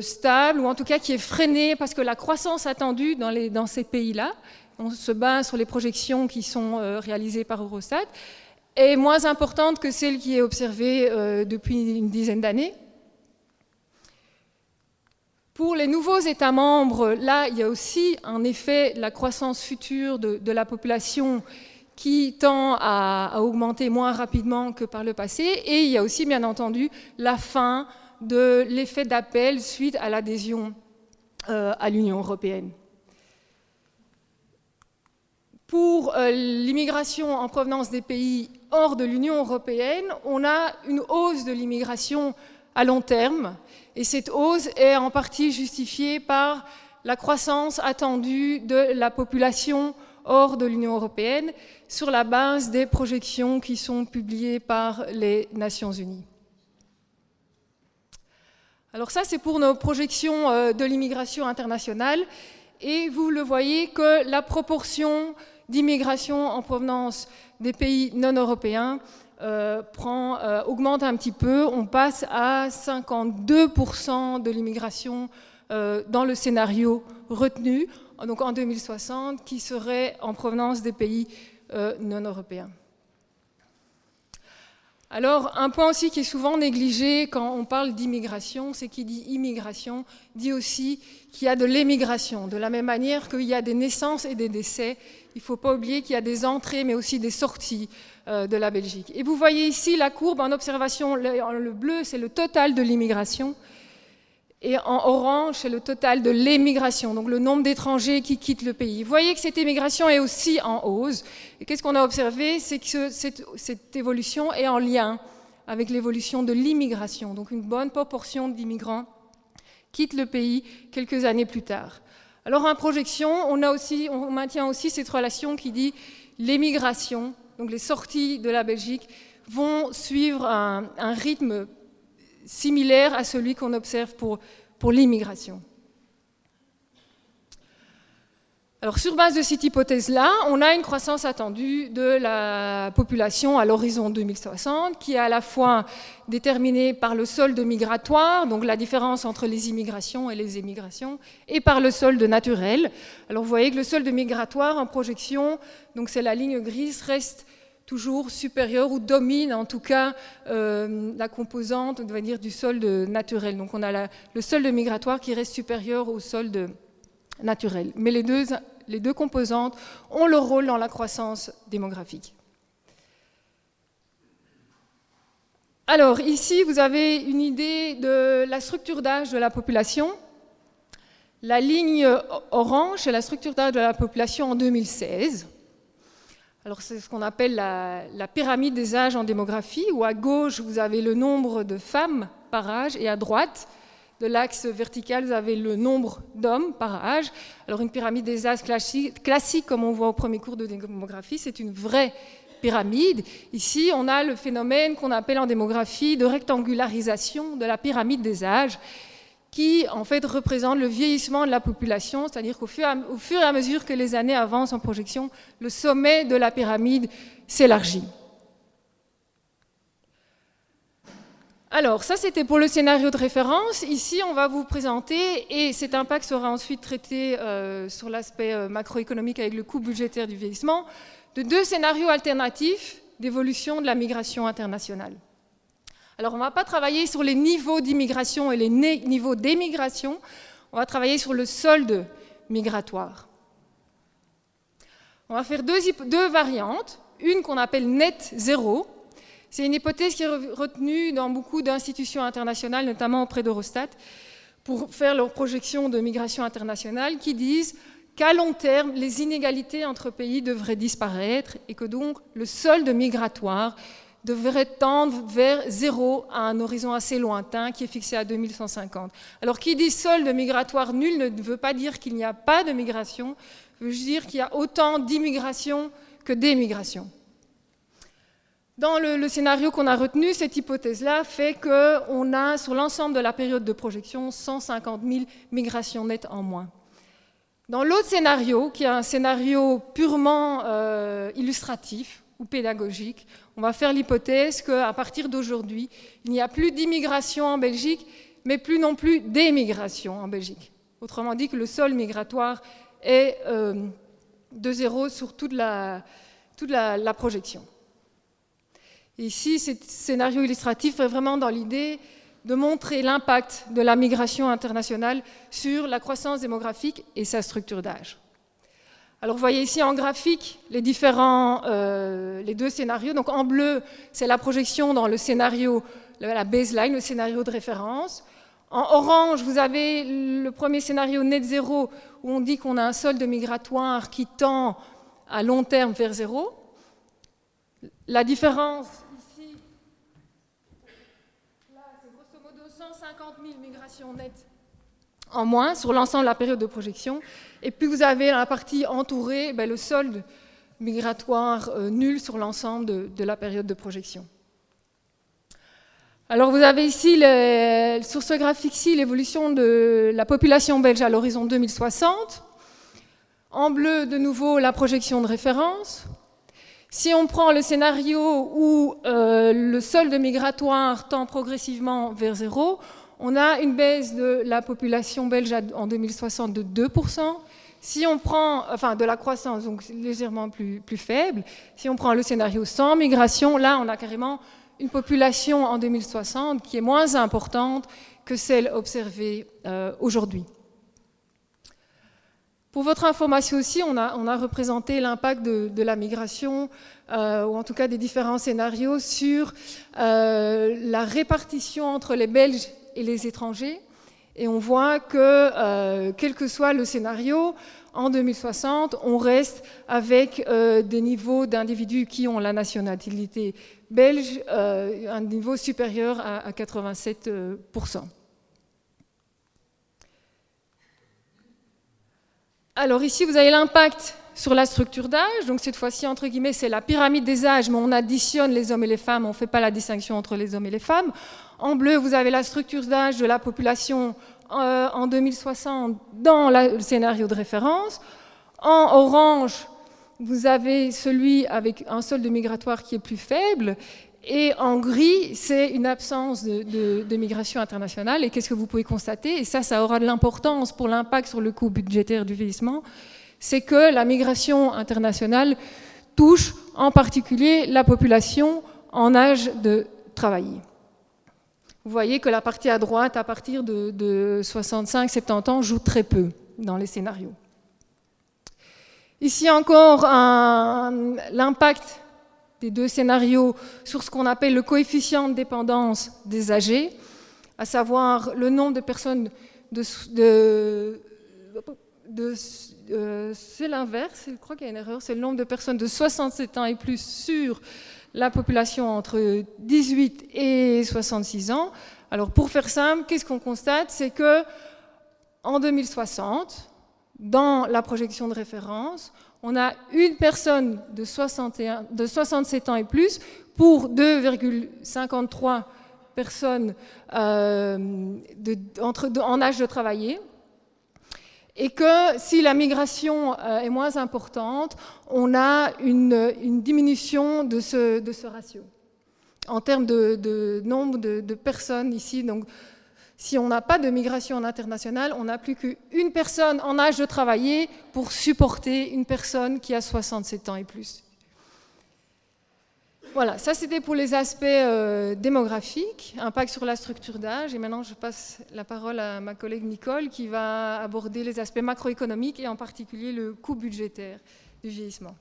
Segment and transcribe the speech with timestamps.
[0.00, 3.84] stable, ou en tout cas qui est freinée parce que la croissance attendue dans ces
[3.84, 4.32] pays-là,
[4.78, 8.04] on se base sur les projections qui sont euh, réalisées par Eurostat,
[8.76, 12.74] est moins importante que celle qui est observée euh, depuis une dizaine d'années.
[15.54, 20.18] Pour les nouveaux États membres, là, il y a aussi un effet la croissance future
[20.18, 21.42] de, la population
[21.94, 25.44] qui tend à, augmenter moins rapidement que par le passé.
[25.64, 27.88] Et il y a aussi, bien entendu, la fin
[28.20, 30.74] de l'effet d'appel suite à l'adhésion
[31.48, 32.70] euh, à l'Union européenne.
[35.66, 41.44] Pour euh, l'immigration en provenance des pays hors de l'Union européenne, on a une hausse
[41.44, 42.34] de l'immigration
[42.76, 43.56] à long terme,
[43.96, 46.64] et cette hausse est en partie justifiée par
[47.02, 49.94] la croissance attendue de la population
[50.24, 51.50] hors de l'Union européenne
[51.88, 56.24] sur la base des projections qui sont publiées par les Nations unies.
[58.92, 62.20] Alors ça, c'est pour nos projections euh, de l'immigration internationale,
[62.80, 65.34] et vous le voyez que la proportion
[65.68, 67.28] d'immigration en provenance
[67.60, 69.00] des pays non européens
[69.42, 71.66] euh, euh, augmente un petit peu.
[71.66, 75.28] On passe à 52% de l'immigration
[75.70, 77.86] euh, dans le scénario retenu,
[78.26, 81.28] donc en 2060, qui serait en provenance des pays
[82.00, 82.70] non européens.
[85.08, 89.24] Alors, un point aussi qui est souvent négligé quand on parle d'immigration, c'est qui dit
[89.28, 90.98] immigration dit aussi
[91.30, 92.48] qu'il y a de l'émigration.
[92.48, 94.96] De la même manière qu'il y a des naissances et des décès,
[95.36, 97.88] il ne faut pas oublier qu'il y a des entrées mais aussi des sorties
[98.26, 99.12] euh, de la Belgique.
[99.14, 103.54] Et vous voyez ici la courbe en observation, le bleu c'est le total de l'immigration
[104.62, 108.72] et en orange, c'est le total de l'émigration, donc le nombre d'étrangers qui quittent le
[108.72, 109.02] pays.
[109.02, 111.24] Vous voyez que cette émigration est aussi en hausse.
[111.60, 112.58] Et qu'est-ce qu'on a observé?
[112.58, 115.18] C'est que cette, évolution est en lien
[115.66, 117.34] avec l'évolution de l'immigration.
[117.34, 119.04] Donc une bonne proportion d'immigrants
[119.92, 122.00] quittent le pays quelques années plus tard.
[122.46, 125.92] Alors en projection, on, a aussi, on maintient aussi cette relation qui dit
[126.38, 129.06] l'émigration, donc les sorties de la Belgique,
[129.48, 131.66] vont suivre un rythme
[132.46, 134.38] similaire à celui qu'on observe pour,
[134.92, 135.60] l'immigration.
[138.80, 143.64] Alors, sur base de cette hypothèse-là, on a une croissance attendue de la population à
[143.64, 145.86] l'horizon 2060, qui est à la fois
[146.28, 151.60] déterminée par le solde migratoire, donc la différence entre les immigrations et les émigrations, et
[151.60, 152.92] par le solde naturel.
[153.28, 155.58] Alors, vous voyez que le solde migratoire en projection,
[155.96, 157.44] donc c'est la ligne grise, reste
[157.86, 160.14] toujours supérieure ou domine en tout cas
[160.48, 163.56] euh, la composante on va dire, du solde naturel.
[163.56, 166.68] Donc on a le solde migratoire qui reste supérieur au solde
[167.42, 167.92] naturel.
[167.94, 169.76] Mais les deux, composantes
[170.10, 172.34] ont leur rôle dans la croissance démographique.
[175.86, 180.10] Alors ici, vous avez une idée de la structure d'âge de la population.
[181.42, 182.08] La ligne
[182.50, 185.46] orange, c'est la structure d'âge de la population en 2016.
[186.66, 190.80] Alors c'est ce qu'on appelle la, pyramide des âges en démographie, où à gauche vous
[190.80, 193.68] avez le nombre de femmes par âge et à droite
[194.20, 197.26] de l'axe vertical vous avez le nombre d'hommes par âge.
[197.68, 201.38] Alors une pyramide des âges classique, classique comme on voit au premier cours de démographie,
[201.38, 202.12] c'est une vraie
[202.60, 203.22] pyramide.
[203.52, 208.42] Ici on a le phénomène qu'on appelle en démographie de rectangularisation de la pyramide des
[208.42, 208.76] âges
[209.56, 213.86] qui en fait représente le vieillissement de la population, c'est-à-dire qu'au fur, et à mesure
[213.86, 217.08] que les années avancent en projection, le sommet de la pyramide
[217.46, 218.04] s'élargit.
[221.70, 223.80] Alors, ça c'était pour le scénario de référence.
[223.80, 228.68] Ici, on va vous présenter, et cet impact sera ensuite traité euh, sur l'aspect euh,
[228.68, 230.84] macroéconomique avec le coût budgétaire du vieillissement,
[231.34, 235.14] de deux scénarios alternatifs d'évolution de la migration internationale.
[236.18, 240.18] Alors on ne va pas travailler sur les niveaux d'immigration et les niveaux d'émigration,
[240.72, 242.06] on va travailler sur le solde
[242.48, 243.28] migratoire.
[245.28, 248.86] On va faire deux, variantes, une qu'on appelle net zéro.
[249.50, 253.88] C'est une hypothèse qui est retenue dans beaucoup d'institutions internationales, notamment auprès d'Eurostat,
[254.64, 257.74] pour faire leurs projections de migration internationale, qui disent
[258.14, 263.76] qu'à long terme, les inégalités entre pays devraient disparaître et que donc le solde migratoire
[264.26, 269.12] devrait tendre vers zéro à un horizon assez lointain qui est fixé à 2150.
[269.40, 272.72] Alors qui dit solde migratoire nul ne veut pas dire qu'il n'y a pas de
[272.72, 273.36] migration,
[273.80, 275.92] veut dire qu'il y a autant d'immigration
[276.24, 277.08] que d'émigration.
[278.78, 283.32] Dans le, scénario qu'on a retenu, cette hypothèse-là fait qu'on a sur l'ensemble de la
[283.32, 286.68] période de projection 150 000 migrations nettes en moins.
[287.68, 293.26] Dans l'autre scénario, qui est un scénario purement euh, illustratif ou pédagogique,
[293.56, 295.88] on va faire l'hypothèse qu'à partir d'aujourd'hui,
[296.24, 298.06] il n'y a plus d'immigration en Belgique,
[298.44, 300.72] mais plus non plus d'émigration en Belgique.
[301.00, 302.62] Autrement dit, que le sol migratoire
[303.02, 303.86] est euh,
[304.52, 306.04] de zéro sur toute la,
[306.56, 307.66] toute la, projection.
[309.18, 311.98] ici, ce scénario illustratif est vraiment dans l'idée
[312.44, 318.18] de montrer l'impact de la migration internationale sur la croissance démographique et sa structure d'âge.
[319.22, 323.14] Alors vous voyez ici en graphique euh, les deux scénarios.
[323.14, 323.82] Donc en bleu,
[324.12, 325.82] c'est la projection dans le scénario,
[326.20, 328.24] la baseline, le scénario de référence.
[328.70, 331.88] En orange, vous avez le premier scénario net zéro,
[332.22, 334.76] où on dit qu'on a un solde migratoire qui tend
[335.30, 336.52] à long terme vers zéro.
[338.08, 338.86] La différence
[339.18, 339.56] ici,
[341.74, 344.44] là, c'est grosso modo 150 000 migrations nettes
[345.32, 347.20] en moins sur l'ensemble de la période de projection.
[347.66, 350.22] Et puis vous avez la partie entourée, ben, le solde
[350.78, 354.24] migratoire euh, nul sur l'ensemble de, la période de projection.
[356.28, 357.16] Alors vous avez ici,
[358.04, 362.44] sur ce graphique-ci, l'évolution de la population belge à l'horizon 2060.
[363.50, 366.04] En bleu, de nouveau, la projection de référence.
[366.88, 372.78] Si on prend le scénario où euh, le solde migratoire tend progressivement vers zéro,
[373.18, 377.38] on a une baisse de la population belge en 2060 de 2%.
[377.88, 381.44] Si on prend, enfin de la croissance, légèrement plus, plus faible,
[381.76, 384.40] si on prend le scénario sans migration, là on a carrément
[384.80, 387.84] une population en 2060 qui est moins importante
[388.24, 390.42] que celle observée euh, aujourd'hui.
[392.72, 396.68] Pour votre information aussi, on a, représenté l'impact de, la migration,
[397.12, 399.54] euh, ou en tout cas des différents scénarios, sur
[399.96, 402.66] euh, la répartition entre les Belges
[402.96, 403.80] et les étrangers.
[404.38, 407.54] Et on voit que, quel que soit le scénario,
[407.96, 413.54] en 2060, on reste avec des niveaux d'individus qui ont la nationalité
[413.90, 418.02] belge, un niveau supérieur à 87%.
[422.74, 425.46] Alors ici, vous avez l'impact sur la structure d'âge.
[425.46, 428.84] Donc cette fois-ci, entre guillemets, c'est la pyramide des âges, mais on additionne les hommes
[428.84, 431.10] et les femmes, on ne fait pas la distinction entre les hommes et les femmes.
[431.58, 434.14] En bleu, vous avez la structure d'âge de la population
[434.52, 438.00] euh, en 2060 dans le scénario de référence.
[438.60, 439.66] En orange,
[440.20, 443.76] vous avez celui avec un solde migratoire qui est plus faible.
[444.24, 448.24] Et en gris, c'est une absence de, migration internationale.
[448.24, 449.38] Et qu'est-ce que vous pouvez constater?
[449.38, 452.82] Et ça, ça aura de l'importance pour l'impact sur le coût budgétaire du vieillissement.
[453.38, 455.56] C'est que la migration internationale
[456.16, 460.60] touche en particulier la population en âge de travailler.
[461.86, 466.02] Vous voyez que la partie à droite, à partir de, de 65-70 ans, joue très
[466.02, 467.32] peu dans les scénarios.
[469.20, 472.00] Ici encore, l'impact
[472.60, 476.90] des deux scénarios sur ce qu'on appelle le coefficient de dépendance des âgés,
[477.56, 479.30] à savoir le nombre de personnes
[479.70, 481.00] de...
[482.90, 485.76] Euh, c'est l'inverse, je crois qu'il y a une erreur, c'est le nombre de personnes
[485.76, 487.60] de 67 ans et plus sur
[488.16, 491.70] la population entre 18 et 66 ans.
[492.10, 493.90] Alors pour faire simple, qu'est-ce qu'on constate?
[493.90, 494.42] C'est que
[495.44, 496.70] en 2060,
[497.18, 502.84] dans la projection de référence, on a une personne de, 61, de 67 ans et
[502.84, 503.20] plus
[503.54, 505.64] pour 2,53
[506.14, 506.74] personnes
[507.12, 507.78] euh,
[509.20, 510.18] en âge de travailler.
[511.56, 514.76] Et que si la migration euh, est moins importante,
[515.08, 518.62] on a une, diminution de ce, ratio.
[519.48, 522.44] En termes de, nombre de, personnes ici, donc
[523.16, 527.06] si on n'a pas de migration internationale, on n'a plus qu'une personne en âge de
[527.06, 531.05] travailler pour supporter une personne qui a 67 ans et plus.
[533.16, 537.54] Voilà, ça c'était pour les aspects euh, démographiques, impact sur la structure d'âge.
[537.54, 541.62] Et maintenant, je passe la parole à ma collègue Nicole qui va aborder les aspects
[541.62, 544.18] macroéconomiques et en particulier le coût budgétaire
[544.62, 545.14] du vieillissement.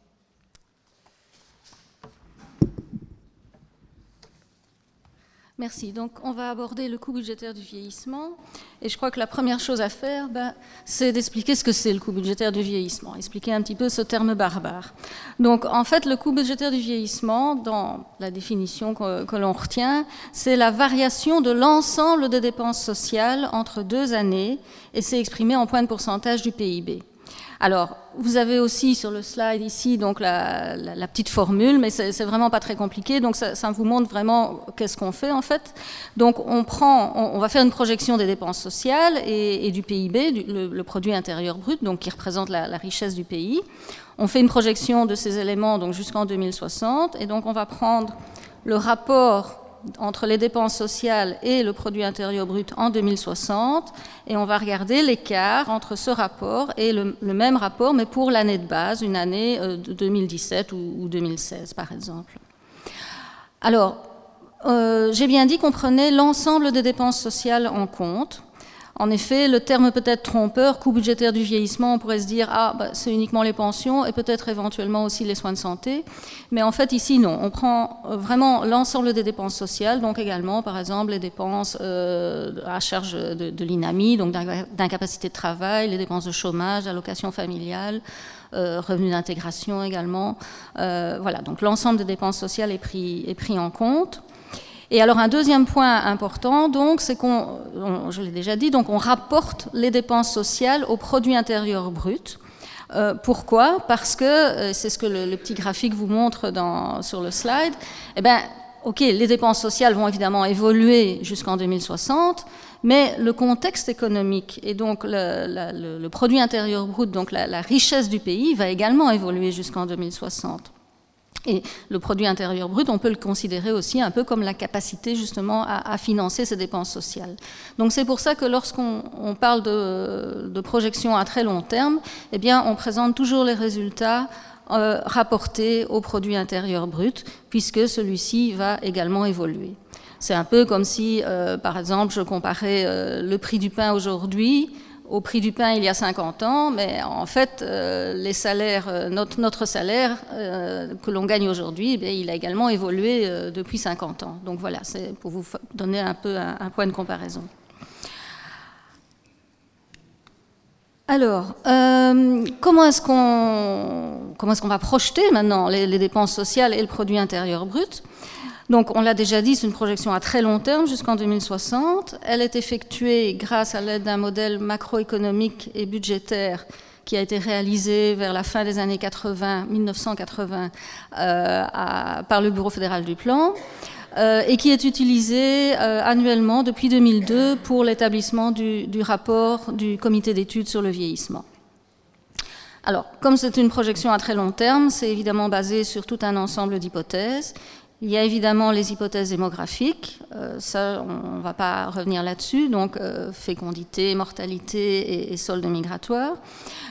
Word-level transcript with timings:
Merci. 5.57 5.93
Donc, 5.93 6.11
on 6.21 6.33
va 6.33 6.49
aborder 6.49 6.89
le 6.89 6.97
coût 6.97 7.13
budgétaire 7.13 7.53
du 7.53 7.61
vieillissement. 7.61 8.31
Et 8.81 8.89
je 8.89 8.97
crois 8.97 9.09
que 9.09 9.19
la 9.19 9.25
première 9.25 9.61
chose 9.61 9.79
à 9.79 9.87
faire, 9.87 10.27
ben, 10.27 10.53
c'est 10.83 11.13
d'expliquer 11.13 11.55
ce 11.55 11.63
que 11.63 11.71
c'est 11.71 11.93
le 11.93 11.99
coût 12.01 12.11
budgétaire 12.11 12.51
du 12.51 12.61
vieillissement, 12.61 13.15
expliquer 13.15 13.53
un 13.53 13.61
petit 13.61 13.75
peu 13.75 13.87
ce 13.87 14.01
terme 14.01 14.33
barbare. 14.33 14.93
Donc, 15.39 15.63
en 15.63 15.85
fait, 15.85 16.05
le 16.05 16.17
coût 16.17 16.33
budgétaire 16.33 16.71
du 16.71 16.79
vieillissement, 16.79 17.55
dans 17.55 18.05
la 18.19 18.31
définition 18.31 18.93
que, 18.93 19.23
que 19.23 19.37
l'on 19.37 19.53
retient, 19.53 20.05
c'est 20.33 20.57
la 20.57 20.71
variation 20.71 21.39
de 21.39 21.51
l'ensemble 21.51 22.27
des 22.27 22.41
dépenses 22.41 22.83
sociales 22.83 23.47
entre 23.53 23.81
deux 23.81 24.13
années, 24.13 24.59
et 24.93 25.01
c'est 25.01 25.21
exprimé 25.21 25.55
en 25.55 25.67
point 25.67 25.83
de 25.83 25.87
pourcentage 25.87 26.41
du 26.41 26.51
PIB. 26.51 27.01
Alors, 27.59 27.97
vous 28.17 28.37
avez 28.37 28.59
aussi 28.59 28.95
sur 28.95 29.11
le 29.11 29.21
slide 29.21 29.61
ici 29.61 29.97
donc 29.97 30.19
la, 30.19 30.75
petite 31.07 31.29
formule, 31.29 31.79
mais 31.79 31.89
c'est 31.89 32.23
vraiment 32.23 32.49
pas 32.49 32.59
très 32.59 32.75
compliqué. 32.75 33.19
Donc, 33.19 33.35
ça, 33.35 33.71
vous 33.71 33.85
montre 33.85 34.09
vraiment 34.09 34.61
qu'est-ce 34.75 34.97
qu'on 34.97 35.11
fait 35.11 35.31
en 35.31 35.41
fait. 35.41 35.73
Donc, 36.17 36.39
on 36.45 36.63
prend, 36.63 37.13
on, 37.15 37.39
va 37.39 37.49
faire 37.49 37.63
une 37.63 37.71
projection 37.71 38.17
des 38.17 38.25
dépenses 38.25 38.59
sociales 38.59 39.21
et, 39.25 39.71
du 39.71 39.81
PIB, 39.81 40.45
le, 40.47 40.83
produit 40.83 41.13
intérieur 41.13 41.57
brut, 41.57 41.83
donc 41.83 41.99
qui 41.99 42.09
représente 42.09 42.49
la, 42.49 42.67
la, 42.67 42.77
richesse 42.77 43.15
du 43.15 43.23
pays. 43.23 43.61
On 44.17 44.27
fait 44.27 44.39
une 44.39 44.49
projection 44.49 45.05
de 45.05 45.15
ces 45.15 45.39
éléments 45.39 45.77
donc 45.77 45.93
jusqu'en 45.93 46.25
2060, 46.25 47.17
et 47.19 47.25
donc 47.25 47.45
on 47.45 47.53
va 47.53 47.65
prendre 47.65 48.13
le 48.63 48.75
rapport 48.75 49.64
entre 49.99 50.25
les 50.25 50.37
dépenses 50.37 50.75
sociales 50.75 51.37
et 51.43 51.63
le 51.63 51.73
produit 51.73 52.03
intérieur 52.03 52.45
brut 52.45 52.73
en 52.77 52.89
2060 52.89 53.93
et 54.27 54.37
on 54.37 54.45
va 54.45 54.57
regarder 54.57 55.01
l'écart 55.01 55.69
entre 55.69 55.95
ce 55.95 56.09
rapport 56.09 56.71
et 56.77 56.93
le, 56.93 57.15
même 57.21 57.55
rapport 57.55 57.93
mais 57.93 58.05
pour 58.05 58.31
l'année 58.31 58.57
de 58.57 58.67
base, 58.67 59.01
une 59.01 59.15
année 59.15 59.59
euh, 59.59 59.77
de 59.77 59.93
2017 59.93 60.71
ou, 60.71 61.07
2016 61.07 61.73
par 61.73 61.91
exemple. 61.91 62.39
Alors, 63.61 63.97
euh, 64.65 65.11
j'ai 65.13 65.27
bien 65.27 65.45
dit 65.45 65.57
qu'on 65.57 65.71
prenait 65.71 66.11
l'ensemble 66.11 66.71
des 66.71 66.81
dépenses 66.81 67.19
sociales 67.19 67.67
en 67.67 67.87
compte. 67.87 68.41
En 68.97 69.09
effet, 69.09 69.49
le 69.49 69.59
terme 69.59 69.91
peut 69.91 70.03
être 70.05 70.23
trompeur, 70.23 70.79
coût 70.79 70.93
budgétaire 70.93 71.33
du 71.33 71.43
vieillissement, 71.43 71.95
on 71.95 71.99
pourrait 71.99 72.19
se 72.19 72.27
dire, 72.27 72.47
ah, 72.49 72.73
bah, 72.79 72.89
c'est 72.93 73.11
uniquement 73.13 73.43
les 73.43 73.51
pensions 73.51 74.05
et 74.05 74.13
peut-être 74.13 74.47
éventuellement 74.47 75.03
aussi 75.03 75.25
les 75.25 75.35
soins 75.35 75.51
de 75.51 75.57
santé. 75.57 76.05
Mais 76.51 76.63
en 76.63 76.71
fait, 76.71 76.93
ici, 76.93 77.19
non. 77.19 77.37
On 77.41 77.49
prend 77.49 78.01
euh, 78.05 78.15
vraiment 78.15 78.63
l'ensemble 78.63 79.11
des 79.11 79.23
dépenses 79.23 79.55
sociales, 79.55 79.99
donc 79.99 80.17
également, 80.17 80.61
par 80.61 80.77
exemple, 80.77 81.11
les 81.11 81.19
dépenses 81.19 81.77
euh, 81.81 82.53
à 82.65 82.79
charge 82.79 83.11
de, 83.11 83.65
l'INAMI, 83.65 84.15
donc 84.15 84.31
d'incapacité 84.31 85.27
de 85.27 85.33
travail, 85.33 85.89
les 85.89 85.97
dépenses 85.97 86.23
de 86.23 86.31
chômage, 86.31 86.87
allocation 86.87 87.33
familiale, 87.33 87.99
euh, 88.53 88.79
revenus 88.79 89.11
d'intégration 89.11 89.83
également. 89.83 90.37
voilà, 90.75 91.41
donc 91.43 91.59
l'ensemble 91.59 91.97
des 91.97 92.05
dépenses 92.05 92.37
sociales 92.37 92.71
est 92.71 92.79
est 92.95 93.35
pris 93.35 93.59
en 93.59 93.71
compte. 93.71 94.21
Et 94.91 95.01
alors 95.01 95.17
un 95.17 95.27
deuxième 95.27 95.65
point 95.65 95.95
important, 96.05 96.69
donc, 96.69 97.01
c'est 97.01 97.15
qu'on, 97.15 97.59
je 98.09 98.21
l'ai 98.21 98.31
déjà 98.31 98.55
dit, 98.55 98.71
donc 98.71 98.89
on 98.89 98.97
rapporte 98.97 99.67
les 99.73 99.91
dépenses 99.91 100.31
sociales 100.31 100.85
au 100.87 100.97
produit 100.97 101.35
intérieur 101.35 101.91
brut. 101.91 102.39
Euh, 102.93 103.15
pourquoi? 103.15 103.79
Parce 103.87 104.15
que, 104.15 104.25
euh, 104.25 104.73
c'est 104.73 104.89
ce 104.89 104.99
que 104.99 105.07
le, 105.07 105.35
petit 105.37 105.55
graphique 105.55 105.95
vous 105.95 106.07
montre 106.07 106.51
sur 107.01 107.21
le 107.21 107.31
slide, 107.31 107.73
eh 108.15 108.21
ben, 108.21 108.37
ok, 108.83 108.99
les 108.99 109.27
dépenses 109.27 109.59
sociales 109.59 109.95
vont 109.95 110.07
évidemment 110.07 110.45
évoluer 110.45 111.19
jusqu'en 111.23 111.57
2060, 111.57 112.45
mais 112.83 113.15
le 113.17 113.33
contexte 113.33 113.89
économique 113.89 114.59
et 114.61 114.75
donc 114.75 115.03
le, 115.03 116.07
produit 116.09 116.39
intérieur 116.39 116.85
brut, 116.85 117.09
donc 117.09 117.31
la, 117.31 117.47
la 117.47 117.61
richesse 117.61 118.07
du 118.07 118.19
pays, 118.19 118.53
va 118.53 118.69
également 118.69 119.09
évoluer 119.09 119.51
jusqu'en 119.51 119.87
2060. 119.87 120.74
Et 121.45 121.61
le 121.89 121.99
produit 121.99 122.27
intérieur 122.27 122.69
brut, 122.69 122.89
on 122.89 122.97
peut 122.97 123.09
le 123.09 123.15
considérer 123.15 123.71
aussi 123.71 124.01
un 124.01 124.11
peu 124.11 124.23
comme 124.23 124.41
la 124.41 124.53
capacité 124.53 125.15
justement 125.15 125.63
à, 125.67 125.97
financer 125.97 126.45
ces 126.45 126.55
dépenses 126.55 126.91
sociales. 126.91 127.35
Donc 127.77 127.91
c'est 127.91 128.05
pour 128.05 128.19
ça 128.19 128.35
que 128.35 128.45
lorsqu'on 128.45 129.35
parle 129.39 129.61
de, 129.63 130.61
projection 130.61 131.15
à 131.15 131.25
très 131.25 131.43
long 131.43 131.61
terme, 131.61 131.99
eh 132.31 132.37
bien 132.37 132.63
on 132.65 132.75
présente 132.75 133.15
toujours 133.15 133.43
les 133.43 133.53
résultats 133.53 134.27
rapporté 134.67 135.85
au 135.85 136.01
produit 136.01 136.35
intérieur 136.35 136.87
brut, 136.87 137.23
puisque 137.51 137.87
celui-ci 137.87 138.53
va 138.53 138.79
également 138.81 139.25
évoluer. 139.25 139.75
C'est 140.19 140.33
un 140.33 140.43
peu 140.43 140.65
comme 140.65 140.83
si, 140.83 141.21
par 141.61 141.77
exemple, 141.77 142.11
je 142.11 142.21
comparais 142.21 143.21
le 143.21 143.37
prix 143.37 143.59
du 143.59 143.69
pain 143.69 143.93
aujourd'hui 143.93 144.71
au 145.09 145.21
prix 145.21 145.41
du 145.41 145.51
pain 145.51 145.71
il 145.71 145.83
y 145.83 145.87
a 145.87 145.93
50 145.93 146.43
ans, 146.43 146.71
mais 146.71 147.01
en 147.03 147.25
fait, 147.25 147.61
euh, 147.61 148.15
euh, 148.45 149.09
notre, 149.09 149.65
salaire 149.65 150.17
euh, 150.33 150.93
que 151.01 151.11
l'on 151.11 151.25
gagne 151.25 151.47
aujourd'hui, 151.47 151.99
eh 152.01 152.19
il 152.19 152.29
a 152.29 152.33
également 152.33 152.69
évolué 152.69 153.29
depuis 153.51 153.77
50 153.77 154.23
ans. 154.23 154.37
Donc 154.45 154.59
voilà, 154.59 154.79
c'est 154.83 155.15
pour 155.19 155.31
vous 155.31 155.45
donner 155.73 155.99
un 155.99 156.13
peu 156.13 156.37
un, 156.37 156.69
point 156.69 156.87
de 156.87 156.91
comparaison. 156.91 157.43
Alors, 161.07 161.53
comment 162.61 162.85
est-ce 162.85 163.01
qu'on 163.01 164.67
va 164.67 164.79
projeter 164.79 165.29
maintenant 165.31 165.67
les, 165.69 165.99
dépenses 165.99 166.33
sociales 166.33 166.73
et 166.73 166.81
le 166.81 166.87
produit 166.87 167.19
intérieur 167.19 167.65
brut? 167.65 168.01
Donc, 168.69 168.95
on 168.95 169.01
l'a 169.01 169.13
déjà 169.13 169.41
dit, 169.41 169.55
c'est 169.55 169.67
une 169.67 169.73
projection 169.73 170.11
à 170.11 170.19
très 170.19 170.41
long 170.41 170.59
terme 170.59 170.87
jusqu'en 170.87 171.15
2060. 171.15 172.15
Elle 172.23 172.41
est 172.41 172.55
effectuée 172.55 173.35
grâce 173.35 173.75
à 173.75 173.81
l'aide 173.81 174.03
d'un 174.03 174.17
modèle 174.17 174.57
macroéconomique 174.57 175.69
et 175.75 175.85
budgétaire 175.85 176.65
qui 177.05 177.15
a 177.15 177.21
été 177.21 177.37
réalisé 177.37 178.15
vers 178.15 178.33
la 178.33 178.41
fin 178.41 178.63
des 178.63 178.79
années 178.79 178.97
80, 178.97 179.67
1980, 179.69 180.71
euh, 181.19 181.63
par 182.27 182.41
le 182.41 182.49
Bureau 182.49 182.71
fédéral 182.71 183.03
du 183.03 183.15
plan. 183.15 183.53
Euh, 184.17 184.43
et 184.47 184.55
qui 184.55 184.71
est 184.71 184.85
utilisé 184.85 185.77
euh, 185.77 186.01
annuellement 186.01 186.63
depuis 186.63 186.87
2002 186.87 187.57
pour 187.57 187.83
l'établissement 187.83 188.51
du, 188.51 188.87
du, 188.87 189.01
rapport 189.01 189.73
du 189.73 189.97
comité 189.97 190.33
d'études 190.33 190.69
sur 190.69 190.81
le 190.81 190.89
vieillissement. 190.89 191.43
Alors, 192.85 193.05
comme 193.19 193.35
c'est 193.35 193.57
une 193.57 193.67
projection 193.67 194.13
à 194.13 194.17
très 194.17 194.33
long 194.33 194.51
terme, 194.51 194.89
c'est 194.89 195.11
évidemment 195.11 195.49
basé 195.49 195.83
sur 195.83 196.05
tout 196.05 196.19
un 196.21 196.37
ensemble 196.37 196.79
d'hypothèses. 196.79 197.55
Il 198.01 198.09
y 198.09 198.17
a 198.17 198.23
évidemment 198.23 198.71
les 198.71 198.91
hypothèses 198.91 199.29
démographiques, 199.29 200.19
euh, 200.35 200.59
ça 200.59 201.01
on 201.07 201.37
ne 201.37 201.41
va 201.41 201.53
pas 201.53 201.89
revenir 201.89 202.23
là-dessus, 202.23 202.67
donc 202.67 202.97
euh, 202.97 203.31
fécondité, 203.31 204.13
mortalité 204.15 205.31
et, 205.31 205.37
solde 205.37 205.65
migratoire. 205.65 206.35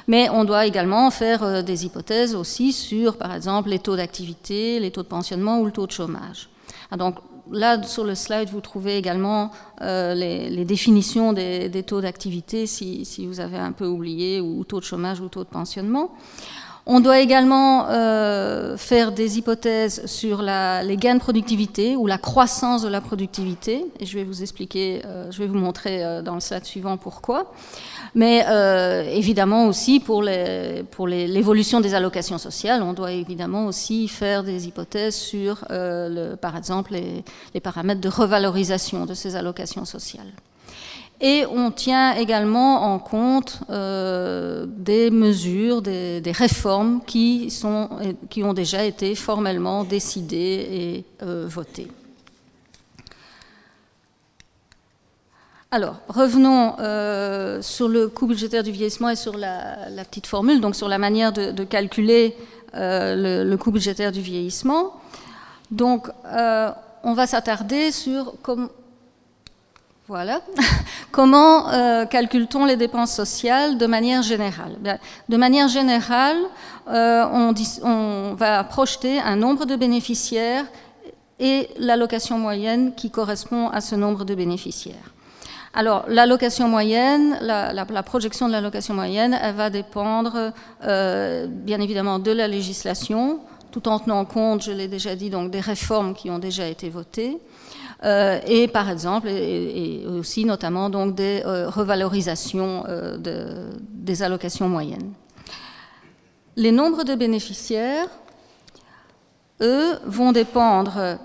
Mais 0.09 0.31
on 0.31 0.45
doit 0.45 0.65
également 0.65 1.11
faire 1.11 1.43
euh, 1.43 1.61
des 1.61 1.85
hypothèses 1.85 2.35
aussi 2.35 2.73
sur, 2.73 3.19
par 3.19 3.35
exemple, 3.35 3.69
les 3.69 3.81
taux 3.81 3.97
d'activité, 3.97 4.81
les 4.81 4.91
taux 4.91 5.03
de 5.03 5.09
pensionnement 5.09 5.61
ou 5.61 5.67
le 5.67 5.73
taux 5.73 5.87
de 5.87 5.93
chômage. 5.93 6.49
Ah, 6.91 6.97
donc 6.97 7.17
là, 7.53 7.83
sur 7.83 8.05
le 8.05 8.15
slide, 8.15 8.49
vous 8.49 8.63
trouvez 8.63 8.97
également 8.97 9.51
les, 9.83 10.65
définitions 10.65 11.35
des, 11.35 11.85
taux 11.87 12.01
d'activité 12.01 12.67
si, 12.67 13.05
si, 13.05 13.27
vous 13.27 13.41
avez 13.41 13.59
un 13.59 13.73
peu 13.73 13.87
oublié, 13.87 14.41
ou 14.41 14.65
taux 14.65 14.81
de 14.81 14.85
chômage 14.85 15.21
ou 15.21 15.29
taux 15.29 15.45
de 15.45 15.51
pensionnement. 15.51 16.13
On 16.87 17.01
doit 17.01 17.21
également 17.21 17.87
euh, 17.89 18.77
faire 18.77 19.13
des 19.13 19.39
hypothèses 19.39 20.05
sur 20.05 20.43
les 20.43 20.97
gains 20.99 21.15
de 21.15 21.21
productivité 21.21 21.97
ou 21.97 22.07
la 22.07 22.19
croissance 22.19 22.83
de 22.83 22.89
la 22.89 23.01
productivité. 23.01 23.87
Et 24.01 24.05
je 24.05 24.19
vais 24.19 24.25
vous 24.25 24.43
expliquer, 24.43 25.01
euh, 25.07 25.31
je 25.31 25.39
vais 25.39 25.47
vous 25.47 25.57
montrer 25.57 26.05
euh, 26.05 26.21
dans 26.21 26.35
le 26.35 26.41
slide 26.41 26.67
suivant 26.67 26.99
pourquoi. 26.99 27.51
Mais 28.15 28.45
évidemment 29.13 29.67
aussi 29.67 29.99
pour 29.99 30.23
l'évolution 30.23 31.81
des 31.81 31.95
allocations 31.95 32.39
sociales, 32.39 32.81
on 32.83 32.93
doit 32.93 33.11
évidemment 33.11 33.67
aussi 33.67 34.07
faire 34.07 34.45
des 34.45 34.69
hypothèses 34.69 35.17
sur, 35.17 35.65
par 36.41 36.57
exemple, 36.57 36.95
les 37.55 37.61
paramètres 37.61 38.01
de 38.01 38.09
revalorisation 38.09 39.05
de 39.05 39.15
ces 39.15 39.35
allocations 39.35 39.85
sociales. 39.85 40.31
Et 41.21 41.47
on 41.47 41.71
tient 41.71 42.15
également 42.15 42.93
en 42.93 42.99
compte 42.99 43.61
euh, 43.71 44.67
des 44.69 45.11
mesures, 45.11 45.81
des, 45.81 46.21
réformes 46.27 47.01
qui, 47.07 47.51
sont, 47.51 47.89
qui, 48.31 48.43
ont 48.43 48.53
déjà 48.53 48.85
été 48.85 49.15
formellement 49.15 49.85
décidées 49.85 50.35
et 50.71 51.05
euh, 51.23 51.47
votées. 51.49 51.89
Alors, 55.71 55.97
revenons 56.09 56.75
euh, 56.79 57.63
sur 57.63 57.89
le 57.89 58.09
coût 58.09 58.27
budgétaire 58.27 58.63
du 58.63 58.71
vieillissement 58.71 59.11
et 59.11 59.17
sur 59.17 59.37
la, 59.37 60.05
petite 60.05 60.27
formule, 60.27 60.61
donc 60.61 60.75
sur 60.77 60.89
la 60.89 60.99
manière 60.99 61.33
de, 61.33 61.65
calculer 61.65 62.37
le, 62.75 63.57
coût 63.57 63.71
budgétaire 63.71 64.13
du 64.13 64.21
vieillissement. 64.21 65.01
Donc, 65.71 66.09
on 66.25 67.15
va 67.15 67.27
s'attarder 67.27 67.93
sur 67.93 68.35
comment 68.43 68.69
voilà. 70.07 70.43
Comment 71.13 71.71
euh, 71.71 72.05
calcule-t-on 72.05 72.67
les 72.67 72.77
dépenses 72.77 73.13
sociales 73.13 73.79
de 73.79 73.87
manière 73.87 74.23
générale? 74.23 74.77
De 75.31 75.37
manière 75.39 75.69
générale, 75.69 76.37
euh, 76.89 77.25
on, 77.83 78.35
va 78.35 78.65
projeter 78.65 79.19
un 79.19 79.37
nombre 79.37 79.65
de 79.65 79.77
bénéficiaires 79.77 80.67
et 81.41 81.71
l'allocation 81.79 82.39
moyenne 82.39 82.95
qui 82.95 83.11
correspond 83.11 83.69
à 83.69 83.81
ce 83.81 83.95
nombre 83.95 84.25
de 84.25 84.35
bénéficiaires. 84.35 85.13
Alors, 85.73 86.05
l'allocation 86.07 86.69
moyenne, 86.69 87.39
la, 87.41 88.03
projection 88.03 88.47
de 88.47 88.53
l'allocation 88.53 88.93
moyenne, 88.93 89.37
elle 89.41 89.55
va 89.55 89.71
dépendre 89.71 90.53
euh, 90.85 91.47
bien 91.49 91.81
évidemment 91.81 92.19
de 92.19 92.31
la 92.31 92.47
législation, 92.47 93.41
tout 93.73 93.89
en 93.89 93.99
tenant 93.99 94.25
compte, 94.27 94.63
je 94.63 94.71
l'ai 94.71 94.87
déjà 94.87 95.17
dit, 95.17 95.31
donc 95.31 95.51
des 95.51 95.61
réformes 95.61 96.15
qui 96.15 96.31
ont 96.31 96.39
déjà 96.39 96.69
été 96.69 96.91
votées. 96.91 97.41
Euh, 98.03 98.41
et 98.47 98.69
par 98.69 98.91
exemple, 98.91 99.29
et, 99.29 100.05
aussi 100.07 100.45
notamment 100.45 100.91
donc 100.91 101.15
des 101.15 101.43
euh, 101.47 101.69
revalorisations 101.71 102.85
euh, 102.89 103.71
des 103.91 104.23
allocations 104.23 104.69
moyennes. 104.69 105.13
Les 106.57 106.73
nombres 106.73 107.05
de 107.05 107.15
bénéficiaires, 107.15 108.09
eux, 109.61 109.99
vont 110.07 110.33
dépendre 110.33 111.19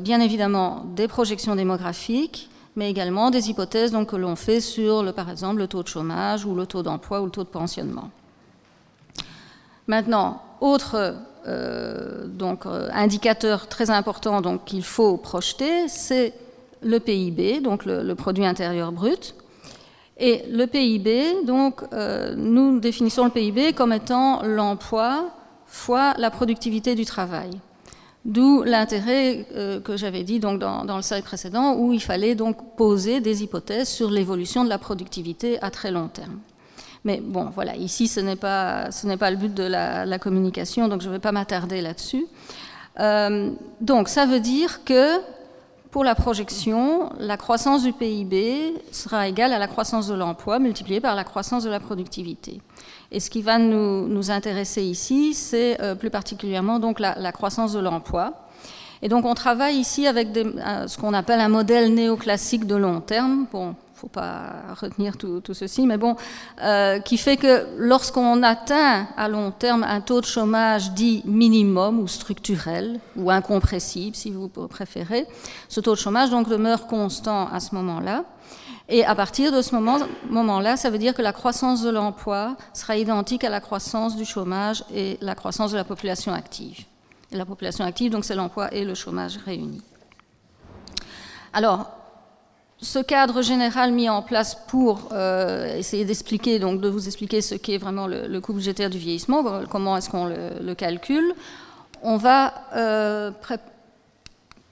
bien 0.00 0.20
évidemment 0.20 0.84
des 0.94 1.08
projections 1.08 1.56
démographiques, 1.56 2.48
mais 2.76 2.90
également 2.90 3.30
des 3.30 3.50
hypothèses 3.50 3.90
donc, 3.92 4.10
que 4.10 4.16
l'on 4.16 4.36
fait 4.36 4.60
sur, 4.60 5.02
le, 5.02 5.12
par 5.12 5.30
exemple, 5.30 5.58
le 5.58 5.68
taux 5.68 5.82
de 5.82 5.88
chômage 5.88 6.44
ou 6.44 6.54
le 6.54 6.66
taux 6.66 6.82
d'emploi 6.82 7.20
ou 7.20 7.26
le 7.26 7.30
taux 7.30 7.44
de 7.44 7.48
pensionnement. 7.48 8.10
Maintenant, 9.86 10.42
autre 10.60 11.16
donc, 12.26 12.66
euh, 12.66 12.88
indicateur 12.92 13.68
très 13.68 13.90
important 13.90 14.40
donc, 14.40 14.64
qu'il 14.64 14.82
faut 14.82 15.16
projeter, 15.16 15.88
c'est 15.88 16.32
le 16.82 17.00
PIB, 17.00 17.60
donc 17.60 17.84
le, 17.84 18.14
produit 18.14 18.46
intérieur 18.46 18.92
brut. 18.92 19.34
Et 20.18 20.44
le 20.50 20.66
PIB, 20.66 21.44
donc, 21.44 21.82
euh, 21.92 22.34
nous 22.36 22.78
définissons 22.78 23.24
le 23.24 23.30
PIB 23.30 23.72
comme 23.72 23.92
étant 23.92 24.42
l'emploi 24.42 25.30
fois 25.66 26.14
la 26.18 26.30
productivité 26.30 26.94
du 26.94 27.04
travail. 27.04 27.50
D'où 28.24 28.62
l'intérêt 28.62 29.46
que 29.84 29.98
j'avais 29.98 30.22
dit 30.22 30.40
donc, 30.40 30.58
dans, 30.58 30.86
dans, 30.86 30.96
le 30.96 31.02
slide 31.02 31.24
précédent, 31.24 31.74
où 31.76 31.92
il 31.92 32.00
fallait 32.00 32.34
donc 32.34 32.76
poser 32.76 33.20
des 33.20 33.42
hypothèses 33.42 33.88
sur 33.88 34.10
l'évolution 34.10 34.64
de 34.64 34.70
la 34.70 34.78
productivité 34.78 35.60
à 35.60 35.70
très 35.70 35.90
long 35.90 36.08
terme. 36.08 36.38
Mais 37.04 37.20
bon, 37.22 37.50
voilà, 37.54 37.76
ici, 37.76 38.08
ce 38.08 38.20
n'est 38.20 38.36
pas, 38.36 38.90
ce 38.90 39.06
n'est 39.06 39.18
pas 39.18 39.30
le 39.30 39.36
but 39.36 39.52
de 39.52 39.64
la, 39.64 40.18
communication, 40.18 40.88
donc 40.88 41.02
je 41.02 41.08
ne 41.08 41.12
vais 41.12 41.18
pas 41.18 41.32
m'attarder 41.32 41.82
là-dessus. 41.82 42.26
Euh, 43.00 43.50
donc, 43.80 44.08
ça 44.08 44.24
veut 44.24 44.40
dire 44.40 44.84
que 44.84 45.20
pour 45.90 46.02
la 46.02 46.14
projection, 46.14 47.10
la 47.20 47.36
croissance 47.36 47.84
du 47.84 47.92
PIB 47.92 48.74
sera 48.90 49.28
égale 49.28 49.52
à 49.52 49.58
la 49.58 49.68
croissance 49.68 50.08
de 50.08 50.14
l'emploi 50.14 50.58
multipliée 50.58 51.00
par 51.00 51.14
la 51.14 51.24
croissance 51.24 51.62
de 51.62 51.70
la 51.70 51.78
productivité. 51.78 52.60
Et 53.12 53.20
ce 53.20 53.30
qui 53.30 53.42
va 53.42 53.58
nous, 53.58 54.08
nous 54.08 54.30
intéresser 54.32 54.82
ici, 54.82 55.34
c'est 55.34 55.80
euh, 55.80 55.94
plus 55.94 56.10
particulièrement 56.10 56.80
donc 56.80 56.98
la, 56.98 57.32
croissance 57.32 57.74
de 57.74 57.78
l'emploi. 57.78 58.32
Et 59.02 59.08
donc 59.08 59.24
on 59.24 59.34
travaille 59.34 59.76
ici 59.76 60.08
avec 60.08 60.36
euh, 60.36 60.88
ce 60.88 60.98
qu'on 60.98 61.14
appelle 61.14 61.38
un 61.38 61.48
modèle 61.48 61.94
néoclassique 61.94 62.66
de 62.66 62.74
long 62.74 63.00
terme. 63.00 63.46
Bon, 63.52 63.76
faut 64.04 64.10
pas 64.10 64.74
retenir 64.78 65.16
tout, 65.16 65.42
ceci, 65.52 65.86
mais 65.86 65.96
bon, 65.96 66.14
euh, 66.62 66.98
qui 67.00 67.16
fait 67.16 67.38
que 67.38 67.66
lorsqu'on 67.78 68.42
atteint 68.42 69.06
à 69.16 69.28
long 69.28 69.50
terme 69.50 69.82
un 69.82 70.02
taux 70.02 70.20
de 70.20 70.26
chômage 70.26 70.92
dit 70.92 71.22
minimum 71.24 72.00
ou 72.00 72.06
structurel 72.06 73.00
ou 73.16 73.30
incompressible, 73.30 74.14
si 74.14 74.30
vous 74.30 74.48
préférez, 74.48 75.26
ce 75.68 75.80
taux 75.80 75.92
de 75.92 75.98
chômage 75.98 76.28
donc 76.28 76.50
demeure 76.50 76.86
constant 76.86 77.48
à 77.48 77.60
ce 77.60 77.74
moment-là. 77.74 78.24
Et 78.90 79.06
à 79.06 79.14
partir 79.14 79.50
de 79.50 79.62
ce 79.62 79.74
moment-là, 79.74 80.76
ça 80.76 80.90
veut 80.90 80.98
dire 80.98 81.14
que 81.14 81.22
la 81.22 81.32
croissance 81.32 81.80
de 81.82 81.88
l'emploi 81.88 82.58
sera 82.74 82.98
identique 82.98 83.42
à 83.42 83.48
la 83.48 83.60
croissance 83.60 84.16
du 84.16 84.26
chômage 84.26 84.84
et 84.94 85.16
la 85.22 85.34
croissance 85.34 85.72
de 85.72 85.78
la 85.78 85.84
population 85.84 86.34
active. 86.34 86.84
Et 87.32 87.36
la 87.36 87.46
population 87.46 87.86
active, 87.86 88.12
donc 88.12 88.26
c'est 88.26 88.34
l'emploi 88.34 88.70
et 88.74 88.84
le 88.84 88.94
chômage 88.94 89.38
réunis. 89.38 89.82
Alors, 91.54 92.03
ce 92.84 92.98
cadre 92.98 93.42
général 93.42 93.92
mis 93.92 94.08
en 94.08 94.22
place 94.22 94.56
pour 94.68 95.08
euh, 95.12 95.76
essayer 95.76 96.04
d'expliquer, 96.04 96.58
donc 96.58 96.80
de 96.80 96.88
vous 96.88 97.06
expliquer 97.06 97.40
ce 97.40 97.54
qu'est 97.54 97.78
vraiment 97.78 98.06
le, 98.06 98.38
coût 98.40 98.52
budgétaire 98.52 98.90
du 98.90 98.98
vieillissement, 98.98 99.64
comment 99.70 99.96
est-ce 99.96 100.10
qu'on 100.10 100.26
le, 100.26 100.74
calcule, 100.74 101.34
on 102.02 102.18
va 102.18 102.52
euh, 102.76 103.30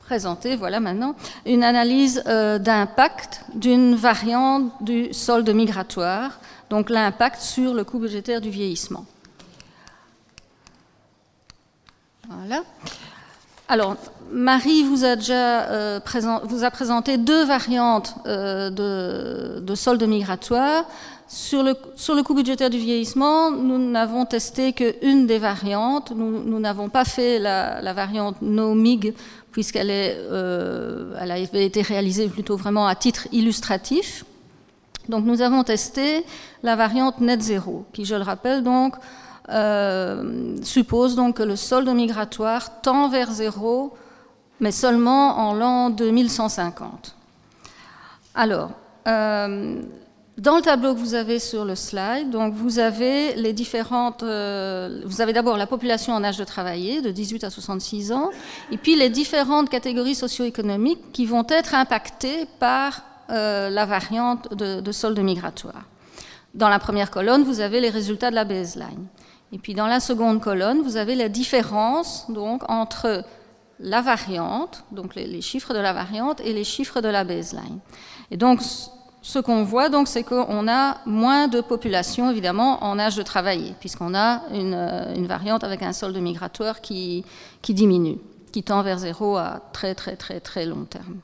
présenter, 0.01 0.57
voilà 0.57 0.79
maintenant, 0.79 1.17
une 1.47 1.65
analyse 1.65 2.23
euh, 2.27 2.59
d'impact 2.59 3.45
d'une 3.55 3.95
variante 3.95 4.71
du 4.83 5.13
solde 5.15 5.49
migratoire, 5.49 6.39
donc 6.69 6.91
l'impact 6.91 7.41
sur 7.41 7.73
le 7.73 7.83
coût 7.83 7.99
budgétaire 7.99 8.43
du 8.43 8.51
vieillissement. 8.51 9.07
Voilà. 12.29 12.63
Alors, 13.73 13.97
Marie 14.31 14.83
vous 14.83 15.03
a 15.03 15.17
déjà 15.17 15.63
euh, 15.63 15.99
vous 16.45 16.63
a 16.63 16.71
présenté 16.71 17.17
deux 17.17 17.47
variantes 17.47 18.17
euh, 18.27 18.69
de, 18.69 19.61
de, 19.61 19.75
solde 19.75 20.03
migratoire. 20.03 20.85
Sur 21.27 21.63
le, 21.63 21.75
sur 21.97 22.15
le 22.15 22.23
coût 22.23 22.35
budgétaire 22.35 22.69
du 22.69 22.77
vieillissement, 22.77 23.51
nous 23.51 23.79
n'avons 23.79 24.27
testé 24.27 24.75
qu'une 24.75 25.27
des 25.27 25.39
variantes. 25.39 26.13
Nous 26.15 26.61
n'avons 26.61 26.91
pas 26.91 27.07
fait 27.07 27.39
la, 27.39 27.81
la 27.81 27.95
variante 27.95 28.43
NOMIG 28.43 29.15
puisqu'elle 29.53 29.89
euh, 29.91 31.15
elle 31.19 31.31
a 31.31 31.39
été 31.39 31.81
réalisée 31.81 32.29
plutôt 32.29 32.59
vraiment 32.59 32.87
à 32.87 32.95
titre 32.95 33.27
illustratif. 33.33 34.27
Donc 35.09 35.25
nous 35.25 35.41
avons 35.41 35.65
testé 35.65 36.27
la 36.63 36.77
variante 36.77 37.23
net 37.23 37.41
zéro, 37.41 37.87
qui, 37.95 38.05
je 38.05 38.17
le 38.17 38.23
rappelle, 38.23 38.63
donc, 38.63 38.97
euh, 39.49 40.57
suppose 40.63 41.17
donc 41.17 41.37
que 41.37 41.43
le 41.43 41.57
solde 41.57 41.89
migratoire 41.89 42.81
tend 42.81 43.09
vers 43.09 43.33
zéro, 43.33 43.95
mais 44.61 44.73
seulement 44.73 45.39
en 45.39 45.55
l'an 45.55 45.91
2150. 45.91 47.17
Alors, 48.35 48.71
euh, 49.09 49.83
dans 50.39 50.57
le 50.57 50.63
tableau 50.63 50.95
que 50.95 51.01
vous 51.01 51.15
avez 51.15 51.39
sur 51.39 51.65
le 51.65 51.75
slide, 51.75 52.31
donc 52.31 52.55
vous 52.55 52.79
avez 52.79 53.35
les 53.35 53.53
différentes. 53.53 54.23
Euh, 54.23 55.03
vous 55.05 55.21
avez 55.21 55.33
d'abord 55.33 55.57
la 55.57 55.67
population 55.67 56.15
en 56.15 56.23
âge 56.23 56.39
de 56.39 56.45
travailler, 56.45 57.03
de 57.03 57.11
18 57.11 57.45
à 57.45 57.51
66 57.51 58.13
ans, 58.13 58.31
et 58.71 58.77
puis 58.77 58.97
les 58.97 59.11
différentes 59.11 59.69
catégories 59.69 60.15
socio-économiques 60.15 61.13
qui 61.13 61.27
vont 61.27 61.45
être 61.49 61.75
impactées 61.75 62.47
par 62.59 63.03
la 63.29 63.87
variante 63.87 64.53
de, 64.53 64.83
de 64.83 64.93
solde 64.93 65.19
migratoire. 65.19 65.85
Dans 66.55 66.69
la 66.69 66.79
première 66.79 67.11
colonne, 67.11 67.45
vous 67.45 67.61
avez 67.61 67.81
les 67.81 67.89
résultats 67.89 68.29
de 68.29 68.35
la 68.35 68.45
baseline. 68.45 69.07
Et 69.53 69.59
puis 69.59 69.75
dans 69.75 69.87
la 69.87 70.01
seconde 70.01 70.41
colonne, 70.41 70.81
vous 70.83 70.97
avez 70.97 71.15
la 71.15 71.29
différence 71.29 72.25
donc, 72.31 72.63
entre 72.71 73.25
la 73.79 74.01
variante, 74.01 74.85
donc 74.93 75.15
les, 75.15 75.41
chiffres 75.43 75.75
de 75.75 75.79
la 75.79 75.93
variante, 75.93 76.41
et 76.41 76.53
les 76.53 76.65
chiffres 76.65 77.01
de 77.01 77.09
la 77.09 77.25
baseline. 77.25 77.79
Et 78.31 78.37
donc, 78.37 78.61
ce 79.21 79.39
qu'on 79.39 79.63
voit, 79.63 79.89
c'est 80.07 80.23
qu'on 80.23 80.69
a 80.69 80.99
moins 81.05 81.49
de 81.49 81.61
population, 81.61 82.31
évidemment, 82.31 82.83
en 82.83 82.99
âge 82.99 83.17
de 83.17 83.23
travailler, 83.23 83.75
puisqu'on 83.79 84.15
a 84.15 84.43
une, 84.53 84.75
une, 85.17 85.27
variante 85.27 85.65
avec 85.65 85.83
un 85.83 85.93
solde 85.93 86.17
migratoire 86.17 86.81
qui, 86.81 87.25
qui 87.61 87.75
diminue, 87.75 88.19
qui 88.53 88.63
tend 88.63 88.83
vers 88.83 88.99
zéro 88.99 89.37
à 89.37 89.61
très, 89.73 89.95
très, 89.95 90.17
très, 90.17 90.41
très 90.41 90.65
long 90.65 90.85
terme. 90.85 91.19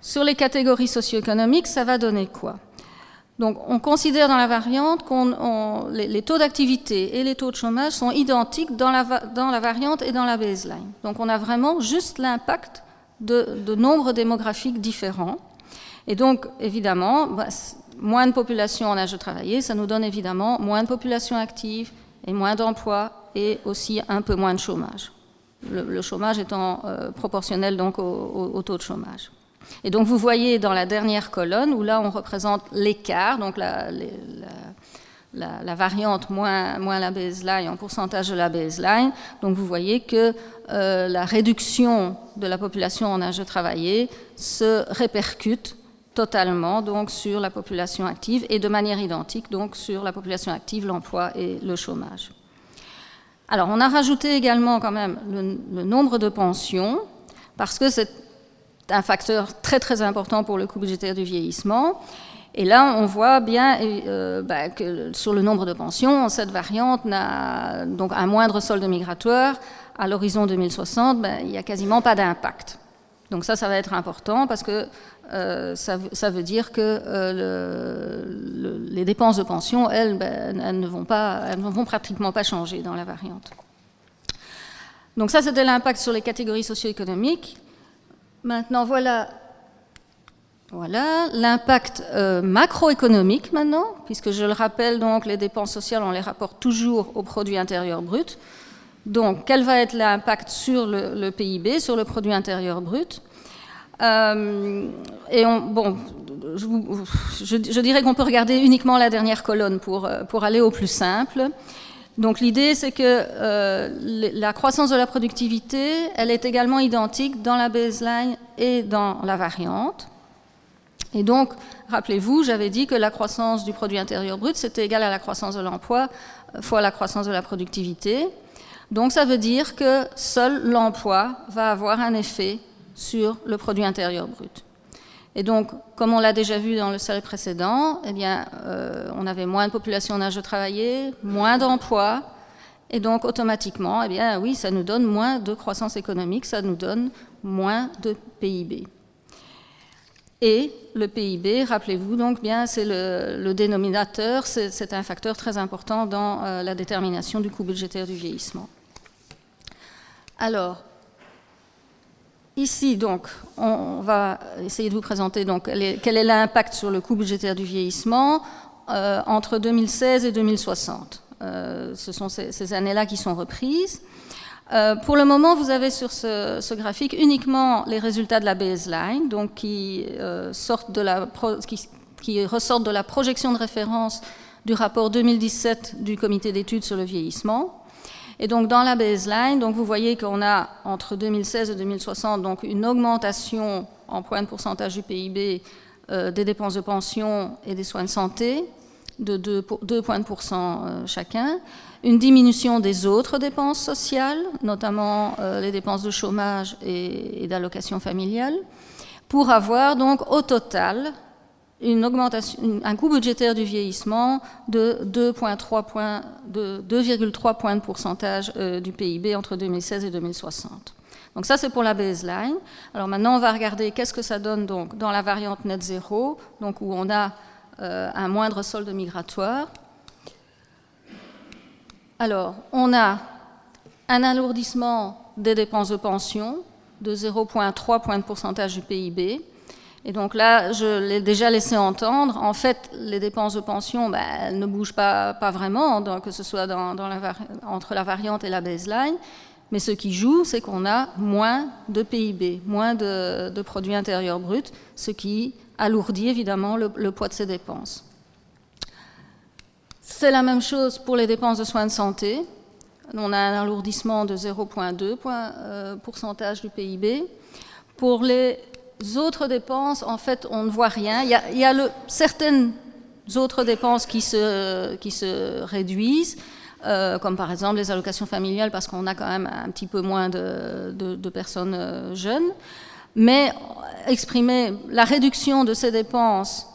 Sur 0.00 0.24
les 0.24 0.34
catégories 0.34 0.88
socio-économiques, 0.88 1.66
ça 1.66 1.84
va 1.84 1.98
donner 1.98 2.26
quoi? 2.26 2.58
Donc, 3.38 3.56
on 3.68 3.78
considère 3.78 4.26
dans 4.26 4.36
la 4.36 4.48
variante 4.48 5.04
que 5.04 5.92
les, 5.92 6.22
taux 6.22 6.38
d'activité 6.38 7.18
et 7.18 7.24
les 7.24 7.36
taux 7.36 7.52
de 7.52 7.56
chômage 7.56 7.92
sont 7.92 8.10
identiques 8.10 8.76
dans 8.76 8.90
la, 8.90 9.04
variante 9.60 10.02
et 10.02 10.10
dans 10.10 10.24
la 10.24 10.36
baseline. 10.36 10.90
Donc, 11.04 11.20
on 11.20 11.28
a 11.28 11.38
vraiment 11.38 11.78
juste 11.78 12.18
l'impact 12.18 12.82
de, 13.20 13.60
de, 13.64 13.76
nombres 13.76 14.12
démographiques 14.12 14.80
différents. 14.80 15.36
Et 16.08 16.16
donc, 16.16 16.46
évidemment, 16.58 17.28
bah, 17.28 17.46
moins 17.96 18.26
de 18.26 18.32
population 18.32 18.88
en 18.88 18.96
âge 18.98 19.12
de 19.12 19.16
travailler, 19.16 19.60
ça 19.60 19.76
nous 19.76 19.86
donne 19.86 20.02
évidemment 20.02 20.58
moins 20.58 20.82
de 20.82 20.88
population 20.88 21.36
active 21.36 21.92
et 22.26 22.32
moins 22.32 22.56
d'emplois 22.56 23.12
et 23.36 23.60
aussi 23.64 24.00
un 24.08 24.20
peu 24.20 24.34
moins 24.34 24.54
de 24.54 24.58
chômage. 24.58 25.12
Le, 25.70 26.02
chômage 26.02 26.38
étant 26.40 26.80
euh, 26.84 27.12
proportionnel 27.12 27.76
donc 27.76 27.98
au 27.98 28.62
taux 28.62 28.76
de 28.76 28.82
chômage. 28.82 29.30
Et 29.84 29.90
donc 29.90 30.06
vous 30.06 30.18
voyez 30.18 30.58
dans 30.58 30.72
la 30.72 30.86
dernière 30.86 31.30
colonne, 31.30 31.72
où 31.72 31.82
là 31.82 32.00
on 32.00 32.10
représente 32.10 32.62
l'écart, 32.72 33.38
donc 33.38 33.56
la, 33.56 33.90
variante 35.74 36.30
moins, 36.30 36.78
la 36.78 37.10
baseline 37.10 37.68
en 37.68 37.76
pourcentage 37.76 38.28
de 38.28 38.34
la 38.34 38.48
baseline, 38.48 39.12
donc 39.42 39.56
vous 39.56 39.66
voyez 39.66 40.00
que 40.00 40.34
euh, 40.70 41.08
la 41.08 41.24
réduction 41.24 42.16
de 42.36 42.46
la 42.46 42.58
population 42.58 43.08
en 43.12 43.22
âge 43.22 43.38
de 43.38 43.44
travailler 43.44 44.08
se 44.36 44.84
répercute 44.92 45.76
totalement 46.14 46.82
donc 46.82 47.10
sur 47.10 47.38
la 47.38 47.50
population 47.50 48.04
active 48.04 48.44
et 48.50 48.58
de 48.58 48.68
manière 48.68 48.98
identique 48.98 49.50
donc 49.50 49.76
sur 49.76 50.02
la 50.02 50.12
population 50.12 50.52
active, 50.52 50.84
l'emploi 50.84 51.30
et 51.36 51.58
le 51.62 51.76
chômage. 51.76 52.32
Alors 53.48 53.68
on 53.70 53.80
a 53.80 53.88
rajouté 53.88 54.34
également 54.34 54.80
quand 54.80 54.90
même 54.90 55.18
le, 55.30 55.58
le 55.72 55.84
nombre 55.84 56.18
de 56.18 56.28
pensions 56.28 56.98
parce 57.56 57.78
que 57.78 57.88
c'est 57.88 58.27
un 58.90 59.02
facteur 59.02 59.60
très 59.60 59.80
très 59.80 60.02
important 60.02 60.44
pour 60.44 60.58
le 60.58 60.66
coût 60.66 60.78
budgétaire 60.78 61.14
du 61.14 61.24
vieillissement. 61.24 62.00
Et 62.54 62.64
là, 62.64 62.94
on 62.96 63.06
voit 63.06 63.40
bien 63.40 63.78
euh, 63.80 64.42
bah, 64.42 64.68
que 64.68 65.12
sur 65.12 65.32
le 65.32 65.42
nombre 65.42 65.66
de 65.66 65.72
pensions, 65.72 66.28
cette 66.28 66.50
variante 66.50 67.04
n'a 67.04 67.86
donc 67.86 68.12
un 68.14 68.26
moindre 68.26 68.60
solde 68.60 68.82
migratoire. 68.84 69.54
À 69.96 70.08
l'horizon 70.08 70.46
2060, 70.46 71.20
bah, 71.20 71.40
il 71.40 71.48
n'y 71.48 71.58
a 71.58 71.62
quasiment 71.62 72.02
pas 72.02 72.14
d'impact. 72.14 72.78
Donc 73.30 73.44
ça, 73.44 73.56
ça 73.56 73.68
va 73.68 73.76
être 73.76 73.92
important 73.92 74.46
parce 74.46 74.62
que 74.62 74.86
euh, 75.32 75.76
ça, 75.76 76.30
veut 76.30 76.42
dire 76.42 76.72
que 76.72 76.80
euh, 76.80 78.24
les 78.90 79.04
dépenses 79.04 79.36
de 79.36 79.42
pension, 79.42 79.90
elles, 79.90 80.16
bah, 80.16 80.26
elles, 80.26 80.80
ne 80.80 80.86
vont 80.86 81.04
pas, 81.04 81.42
elles 81.50 81.60
ne 81.60 81.68
vont 81.68 81.84
pratiquement 81.84 82.32
pas 82.32 82.42
changer 82.42 82.80
dans 82.82 82.94
la 82.94 83.04
variante. 83.04 83.50
Donc 85.16 85.30
ça, 85.30 85.42
c'était 85.42 85.64
l'impact 85.64 86.00
sur 86.00 86.12
les 86.12 86.22
catégories 86.22 86.64
socio-économiques. 86.64 87.58
Maintenant, 88.44 88.84
voilà 88.84 89.28
voilà 90.70 91.28
l'impact 91.32 92.02
euh, 92.12 92.42
macroéconomique 92.42 93.54
maintenant, 93.54 93.86
puisque 94.04 94.32
je 94.32 94.44
le 94.44 94.52
rappelle, 94.52 94.98
donc 94.98 95.24
les 95.24 95.38
dépenses 95.38 95.72
sociales, 95.72 96.02
on 96.02 96.10
les 96.10 96.20
rapporte 96.20 96.60
toujours 96.60 97.12
au 97.14 97.22
produit 97.22 97.56
intérieur 97.56 98.02
brut. 98.02 98.38
Donc, 99.06 99.46
quel 99.46 99.62
va 99.64 99.80
être 99.80 99.94
l'impact 99.94 100.50
sur 100.50 100.86
le, 100.86 101.30
PIB, 101.30 101.80
sur 101.80 101.96
le 101.96 102.04
produit 102.04 102.34
intérieur 102.34 102.82
brut? 102.82 103.22
Euh, 104.02 104.90
Et 105.30 105.44
bon, 105.44 105.96
je, 106.54 106.66
je 107.42 107.80
dirais 107.80 108.02
qu'on 108.02 108.12
peut 108.12 108.22
regarder 108.22 108.58
uniquement 108.58 108.98
la 108.98 109.08
dernière 109.08 109.42
colonne 109.42 109.80
pour, 109.80 110.04
euh, 110.04 110.24
pour 110.24 110.44
aller 110.44 110.60
au 110.60 110.70
plus 110.70 110.90
simple. 110.90 111.48
Donc 112.18 112.40
l'idée, 112.40 112.74
c'est 112.74 112.90
que 112.90 113.02
euh, 113.04 114.30
la 114.34 114.52
croissance 114.52 114.90
de 114.90 114.96
la 114.96 115.06
productivité, 115.06 116.10
elle 116.16 116.32
est 116.32 116.44
également 116.44 116.80
identique 116.80 117.42
dans 117.42 117.56
la 117.56 117.68
baseline 117.68 118.36
et 118.58 118.82
dans 118.82 119.22
la 119.22 119.36
variante. 119.36 120.08
Et 121.14 121.22
donc, 121.22 121.52
rappelez-vous, 121.88 122.42
j'avais 122.42 122.70
dit 122.70 122.86
que 122.88 122.96
la 122.96 123.10
croissance 123.10 123.64
du 123.64 123.72
produit 123.72 123.98
intérieur 123.98 124.36
brut, 124.36 124.56
c'était 124.56 124.84
égal 124.84 125.02
à 125.02 125.10
la 125.10 125.20
croissance 125.20 125.54
de 125.54 125.60
l'emploi 125.60 126.08
fois 126.60 126.80
la 126.80 126.90
croissance 126.90 127.26
de 127.26 127.32
la 127.32 127.42
productivité. 127.42 128.26
Donc 128.90 129.12
ça 129.12 129.24
veut 129.24 129.38
dire 129.38 129.76
que 129.76 130.04
seul 130.16 130.62
l'emploi 130.64 131.36
va 131.48 131.70
avoir 131.70 132.00
un 132.00 132.14
effet 132.14 132.58
sur 132.94 133.36
le 133.44 133.58
produit 133.58 133.84
intérieur 133.84 134.26
brut. 134.26 134.64
Et 135.34 135.42
donc, 135.42 135.70
comme 135.98 136.12
on 136.12 136.20
l'a 136.20 136.32
déjà 136.32 136.58
vu 136.58 136.76
dans 136.76 136.92
le 136.92 136.98
slide 136.98 137.24
précédent, 137.24 138.00
eh 138.04 138.12
bien, 138.12 138.46
euh, 138.64 139.10
on 139.16 139.26
avait 139.26 139.46
moins 139.46 139.66
de 139.66 139.72
population 139.72 140.14
en 140.14 140.20
âge 140.20 140.36
de 140.36 140.40
travailler, 140.40 141.12
moins 141.24 141.58
d'emplois, 141.58 142.22
et 142.88 143.00
donc 143.00 143.24
automatiquement, 143.24 144.04
eh 144.04 144.08
bien, 144.08 144.38
oui, 144.38 144.54
ça 144.54 144.70
nous 144.70 144.84
donne 144.84 145.02
moins 145.02 145.40
de 145.40 145.54
croissance 145.54 145.96
économique, 145.96 146.44
ça 146.44 146.62
nous 146.62 146.76
donne 146.76 147.10
moins 147.42 147.90
de 148.00 148.14
PIB. 148.38 148.86
Et 150.40 150.72
le 150.94 151.08
PIB, 151.08 151.64
rappelez-vous 151.64 152.14
donc 152.14 152.40
bien, 152.42 152.66
c'est 152.66 152.84
le, 152.84 153.52
dénominateur, 153.52 154.46
c'est 154.46 154.92
un 154.92 155.02
facteur 155.02 155.36
très 155.36 155.58
important 155.58 156.06
dans 156.06 156.44
euh, 156.44 156.62
la 156.62 156.76
détermination 156.76 157.40
du 157.40 157.50
coût 157.50 157.64
budgétaire 157.64 158.06
du 158.06 158.14
vieillissement. 158.14 158.68
Alors, 160.38 160.84
Ici, 162.58 162.96
donc, 162.96 163.28
on 163.56 164.00
va 164.00 164.40
essayer 164.64 164.88
de 164.88 164.94
vous 164.96 165.00
présenter 165.00 165.46
quel 166.02 166.16
est 166.16 166.24
l'impact 166.24 166.74
sur 166.74 166.90
le 166.90 167.00
coût 167.00 167.14
budgétaire 167.14 167.54
du 167.54 167.62
vieillissement 167.62 168.42
euh, 168.90 169.22
entre 169.26 169.58
2016 169.58 170.24
et 170.24 170.32
2060. 170.32 171.22
Euh, 171.40 171.94
ce 171.94 172.10
sont 172.10 172.28
ces, 172.28 172.72
années-là 172.72 173.06
qui 173.06 173.16
sont 173.16 173.36
reprises. 173.36 174.02
Euh, 174.72 174.96
pour 174.96 175.14
le 175.16 175.24
moment, 175.24 175.54
vous 175.54 175.70
avez 175.70 175.90
sur 175.90 176.10
ce, 176.10 176.74
graphique 176.74 177.12
uniquement 177.12 177.84
les 177.86 178.00
résultats 178.00 178.40
de 178.40 178.44
la 178.44 178.56
baseline, 178.56 179.28
donc 179.28 179.54
qui 179.54 180.06
ressortent 180.18 180.90
de 180.90 181.00
la 182.90 183.04
projection 183.04 183.52
de 183.52 183.58
référence 183.58 184.20
du 184.66 184.72
rapport 184.72 185.10
2017 185.10 186.02
du 186.02 186.16
comité 186.16 186.50
d'études 186.50 186.82
sur 186.82 186.96
le 186.96 187.04
vieillissement. 187.04 187.77
Et 188.40 188.46
donc 188.46 188.68
dans 188.68 188.82
la 188.82 188.94
baseline, 188.94 189.64
vous 189.64 189.84
voyez 189.84 190.16
qu'on 190.16 190.42
a 190.42 190.68
entre 190.84 191.16
2016 191.16 191.70
et 191.70 191.74
2060 191.74 192.42
donc 192.42 192.62
une 192.62 192.86
augmentation 192.86 193.86
en 194.06 194.22
point 194.22 194.42
de 194.42 194.46
pourcentage 194.46 194.94
du 194.94 195.02
PIB 195.02 195.62
euh, 196.10 196.30
des 196.30 196.44
dépenses 196.44 196.74
de 196.74 196.80
pension 196.80 197.56
et 197.66 197.74
des 197.74 197.84
soins 197.84 198.04
de 198.04 198.08
santé 198.08 198.64
de 199.18 199.36
2, 199.36 200.02
points 200.02 200.20
de 200.20 200.24
pourcent 200.24 200.86
euh, 200.86 201.06
chacun, 201.06 201.58
une 202.04 202.18
diminution 202.18 202.78
des 202.78 203.04
autres 203.04 203.38
dépenses 203.38 203.80
sociales, 203.80 204.38
notamment 204.62 205.34
euh, 205.40 205.60
les 205.60 205.72
dépenses 205.72 206.02
de 206.02 206.10
chômage 206.10 206.76
et, 206.82 207.42
et 207.42 207.48
d'allocation 207.48 207.98
familiale, 207.98 208.54
pour 209.28 209.50
avoir 209.50 209.96
donc 209.96 210.30
au 210.30 210.42
total 210.42 211.12
un 211.80 212.96
coût 212.96 213.08
budgétaire 213.08 213.54
du 213.54 213.64
vieillissement 213.64 214.40
de 214.68 214.98
2,3 215.04 215.84
points, 215.84 216.22
de 216.46 216.82
2,3 216.88 217.56
points 217.56 217.76
de 217.76 217.80
pourcentage 217.80 218.52
euh, 218.56 218.80
du 218.80 218.92
PIB 218.92 219.36
entre 219.36 219.56
2016 219.56 220.04
et 220.04 220.10
2060. 220.10 220.94
Donc 221.34 221.46
ça, 221.46 221.56
c'est 221.56 221.70
pour 221.70 221.84
la 221.84 221.94
baseline. 221.94 222.56
Alors 222.94 223.06
maintenant, 223.06 223.36
on 223.36 223.38
va 223.38 223.52
regarder 223.52 223.92
qu'est-ce 223.92 224.12
que 224.12 224.22
ça 224.22 224.40
donne 224.40 224.66
donc 224.66 224.98
dans 224.98 225.12
la 225.12 225.22
variante 225.22 225.64
net 225.64 225.82
zéro, 225.82 226.38
donc 226.60 226.80
où 226.80 226.92
on 226.92 227.08
a 227.10 227.32
euh, 227.80 228.10
un 228.12 228.28
moindre 228.28 228.62
solde 228.62 228.88
migratoire. 228.88 229.68
Alors, 232.18 232.56
on 232.72 232.92
a 232.92 233.20
un 234.08 234.22
alourdissement 234.24 235.32
des 235.36 235.54
dépenses 235.54 235.90
de 235.90 235.96
pension 235.96 236.58
de 237.00 237.14
0,3 237.14 238.02
points 238.02 238.18
de 238.18 238.24
pourcentage 238.24 238.74
du 238.74 238.80
PIB. 238.80 239.40
Et 240.04 240.12
donc 240.12 240.34
là, 240.34 240.72
je 240.72 240.98
l'ai 241.00 241.20
déjà 241.20 241.50
laissé 241.50 241.76
entendre, 241.76 242.36
en 242.38 242.52
fait, 242.52 242.90
les 242.92 243.20
dépenses 243.20 243.54
de 243.54 243.60
pension, 243.60 244.08
ben, 244.08 244.22
elles 244.40 244.58
ne 244.58 244.66
bougent 244.66 244.94
pas, 244.94 245.32
vraiment, 245.52 246.00
donc, 246.00 246.24
que 246.24 246.30
ce 246.30 246.42
soit 246.42 246.66
entre 247.66 247.94
la 247.94 248.04
variante 248.04 248.44
et 248.44 248.48
la 248.48 248.60
baseline. 248.60 249.16
Mais 249.70 249.80
ce 249.80 249.90
qui 249.90 250.12
joue, 250.12 250.44
c'est 250.44 250.60
qu'on 250.60 250.86
a 250.86 251.08
moins 251.18 251.68
de 251.88 252.02
PIB, 252.02 252.62
moins 252.64 252.94
de, 252.94 253.50
de, 253.50 253.62
produit 253.62 253.94
intérieur 253.94 254.40
brut, 254.40 254.72
ce 254.96 255.10
qui 255.10 255.54
alourdit 255.76 256.28
évidemment 256.28 256.76
le, 256.76 257.10
poids 257.10 257.28
de 257.28 257.34
ces 257.34 257.46
dépenses. 257.46 258.04
C'est 260.00 260.30
la 260.30 260.42
même 260.42 260.62
chose 260.62 260.98
pour 260.98 261.16
les 261.16 261.26
dépenses 261.26 261.58
de 261.58 261.64
soins 261.64 261.86
de 261.86 261.90
santé. 261.90 262.40
On 263.14 263.32
a 263.32 263.38
un 263.38 263.62
alourdissement 263.62 264.24
de 264.24 264.36
0,2 264.36 265.16
euh, 265.26 265.96
pourcentage 265.96 266.60
du 266.62 266.70
PIB. 266.70 267.24
Pour 267.96 268.22
les 268.22 268.58
autres 269.16 269.46
dépenses, 269.46 270.02
en 270.02 270.18
fait, 270.18 270.46
on 270.50 270.64
ne 270.64 270.70
voit 270.70 270.88
rien. 270.88 271.22
Il 271.22 271.58
y 271.58 271.64
a, 271.64 271.74
certaines 272.06 272.72
autres 273.36 273.64
dépenses 273.64 274.06
qui 274.06 274.20
se, 274.20 275.62
réduisent, 275.64 276.36
euh, 276.86 277.18
comme 277.18 277.36
par 277.36 277.50
exemple 277.50 277.76
les 277.76 277.90
allocations 277.90 278.26
familiales, 278.26 278.70
parce 278.70 278.86
qu'on 278.86 279.06
a 279.06 279.14
quand 279.14 279.28
même 279.28 279.48
un 279.52 279.70
petit 279.70 279.86
peu 279.86 280.00
moins 280.00 280.28
de, 280.28 281.30
personnes 281.32 281.74
euh, 281.74 282.14
jeunes. 282.14 282.50
Mais 283.14 283.52
exprimer 284.06 284.74
la 284.88 285.04
réduction 285.04 285.64
de 285.64 285.74
ces 285.74 285.90
dépenses 285.90 286.66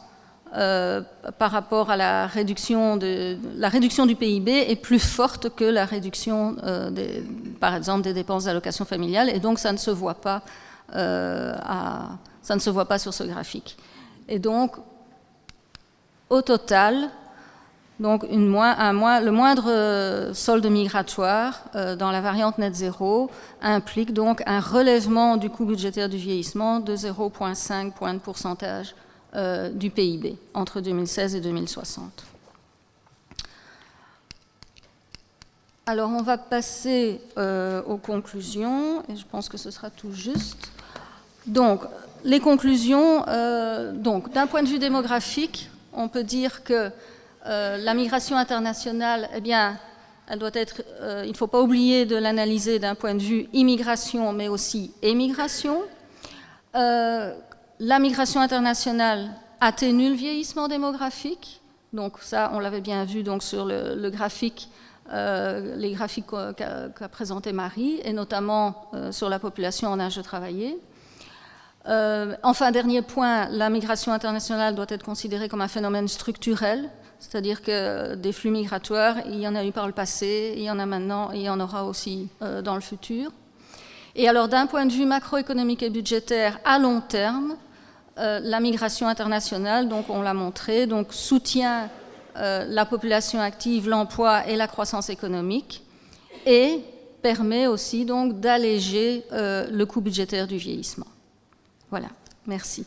euh, 0.56 1.00
par 1.38 1.50
rapport 1.50 1.90
à 1.90 1.96
la 1.96 2.26
réduction, 2.26 2.96
de, 2.96 3.36
la 3.56 3.68
réduction 3.68 4.06
du 4.06 4.14
PIB 4.14 4.70
est 4.70 4.76
plus 4.76 4.98
forte 4.98 5.54
que 5.54 5.64
la 5.64 5.84
réduction, 5.84 6.56
des, 6.90 7.24
par 7.60 7.74
exemple, 7.74 8.02
des 8.02 8.12
dépenses 8.12 8.44
d'allocation 8.44 8.84
familiale, 8.84 9.30
et 9.30 9.40
donc 9.40 9.58
ça 9.58 9.72
ne 9.72 9.78
se 9.78 9.90
voit 9.90 10.14
pas 10.14 10.42
euh, 10.92 11.54
ça 12.42 12.54
ne 12.54 12.60
se 12.60 12.70
voit 12.70 12.86
pas 12.86 12.98
sur 12.98 13.14
ce 13.14 13.24
graphique. 13.24 13.76
Et 14.28 14.38
donc, 14.38 14.76
au 16.30 16.42
total, 16.42 17.08
donc 18.00 18.24
une 18.30 18.46
le 18.46 19.30
moindre 19.30 19.70
euh, 19.70 20.34
solde 20.34 20.66
migratoire 20.66 21.64
euh, 21.74 21.96
dans 21.96 22.10
la 22.10 22.20
variante 22.20 22.58
net 22.58 22.74
zéro 22.74 23.30
implique 23.62 24.12
donc 24.12 24.42
un 24.46 24.60
relèvement 24.60 25.36
du 25.36 25.48
coût 25.48 25.64
budgétaire 25.64 26.08
du 26.08 26.16
vieillissement 26.16 26.80
de 26.80 26.96
0,5 26.96 27.92
points 27.92 28.14
de 28.14 28.18
pourcentage 28.18 28.94
du 29.72 29.90
PIB 29.90 30.38
entre 30.54 30.80
2016 30.80 31.34
et 31.34 31.40
2060. 31.40 32.24
Alors 35.86 36.08
on 36.10 36.22
va 36.22 36.38
passer 36.38 37.20
aux 37.36 37.96
conclusions 37.96 39.02
et 39.08 39.16
je 39.16 39.24
pense 39.28 39.48
que 39.48 39.56
ce 39.56 39.72
sera 39.72 39.90
tout 39.90 40.12
juste. 40.12 40.73
Donc, 41.46 41.82
les 42.24 42.40
conclusions, 42.40 43.24
euh, 43.28 43.92
d'un 43.92 44.46
point 44.46 44.62
de 44.62 44.68
vue 44.68 44.78
démographique, 44.78 45.70
on 45.92 46.08
peut 46.08 46.24
dire 46.24 46.64
que 46.64 46.90
euh, 47.46 47.76
la 47.76 47.94
migration 47.94 48.36
internationale, 48.36 49.28
eh 49.36 49.40
bien, 49.40 49.78
elle 50.26 50.38
doit 50.38 50.50
être, 50.54 50.82
euh, 51.02 51.22
il 51.26 51.32
ne 51.32 51.36
faut 51.36 51.46
pas 51.46 51.60
oublier 51.60 52.06
de 52.06 52.16
l'analyser 52.16 52.78
d'un 52.78 52.94
point 52.94 53.14
de 53.14 53.20
vue 53.20 53.46
immigration, 53.52 54.32
mais 54.32 54.48
aussi 54.48 54.92
émigration. 55.02 55.82
la 56.72 57.98
migration 57.98 58.40
internationale 58.40 59.30
atténue 59.60 60.08
le 60.08 60.14
vieillissement 60.14 60.68
démographique. 60.68 61.60
Donc 61.92 62.14
ça, 62.20 62.50
on 62.54 62.58
l'avait 62.58 62.80
bien 62.80 63.04
vu 63.04 63.22
donc, 63.22 63.42
sur 63.42 63.66
le, 63.66 64.08
graphique, 64.10 64.70
les 65.12 65.92
graphiques 65.92 66.30
qu'a 66.56 67.08
présenté 67.08 67.52
Marie, 67.52 68.00
et 68.04 68.12
notamment 68.12 68.90
sur 69.10 69.28
la 69.28 69.38
population 69.38 69.88
en 69.90 70.00
âge 70.00 70.16
de 70.16 70.22
travailler. 70.22 70.78
Euh, 71.86 72.34
enfin, 72.42 72.70
dernier 72.70 73.02
point, 73.02 73.48
la 73.50 73.68
migration 73.68 74.12
internationale 74.12 74.74
doit 74.74 74.86
être 74.88 75.04
considérée 75.04 75.48
comme 75.48 75.60
un 75.60 75.68
phénomène 75.68 76.08
structurel, 76.08 76.88
c'est-à-dire 77.18 77.62
que 77.62 78.14
des 78.14 78.32
flux 78.32 78.50
migratoires, 78.50 79.16
il 79.26 79.40
y 79.40 79.48
en 79.48 79.54
a 79.54 79.64
eu 79.64 79.72
par 79.72 79.86
le 79.86 79.92
passé, 79.92 80.54
il 80.56 80.62
y 80.62 80.70
en 80.70 80.78
a 80.78 80.86
maintenant 80.86 81.32
et 81.32 81.38
il 81.38 81.42
y 81.42 81.50
en 81.50 81.60
aura 81.60 81.84
aussi 81.84 82.28
euh, 82.42 82.62
dans 82.62 82.74
le 82.74 82.80
futur. 82.80 83.30
Et 84.16 84.28
alors, 84.28 84.48
d'un 84.48 84.66
point 84.66 84.86
de 84.86 84.92
vue 84.92 85.04
macroéconomique 85.04 85.82
et 85.82 85.90
budgétaire 85.90 86.58
à 86.64 86.78
long 86.78 87.00
terme, 87.00 87.56
euh, 88.18 88.40
la 88.42 88.60
migration 88.60 89.08
internationale, 89.08 89.88
donc 89.88 90.08
on 90.08 90.22
l'a 90.22 90.34
montré, 90.34 90.88
soutient 91.10 91.90
la 92.36 92.84
population 92.84 93.38
active, 93.38 93.88
l'emploi 93.88 94.48
et 94.48 94.56
la 94.56 94.66
croissance 94.66 95.08
économique, 95.08 95.84
et 96.46 96.80
permet 97.22 97.68
aussi 97.68 98.04
donc 98.04 98.40
d'alléger 98.40 99.24
le 99.30 99.84
coût 99.84 100.00
budgétaire 100.00 100.48
du 100.48 100.56
vieillissement. 100.56 101.06
Voilà, 101.94 102.08
merci. 102.48 102.84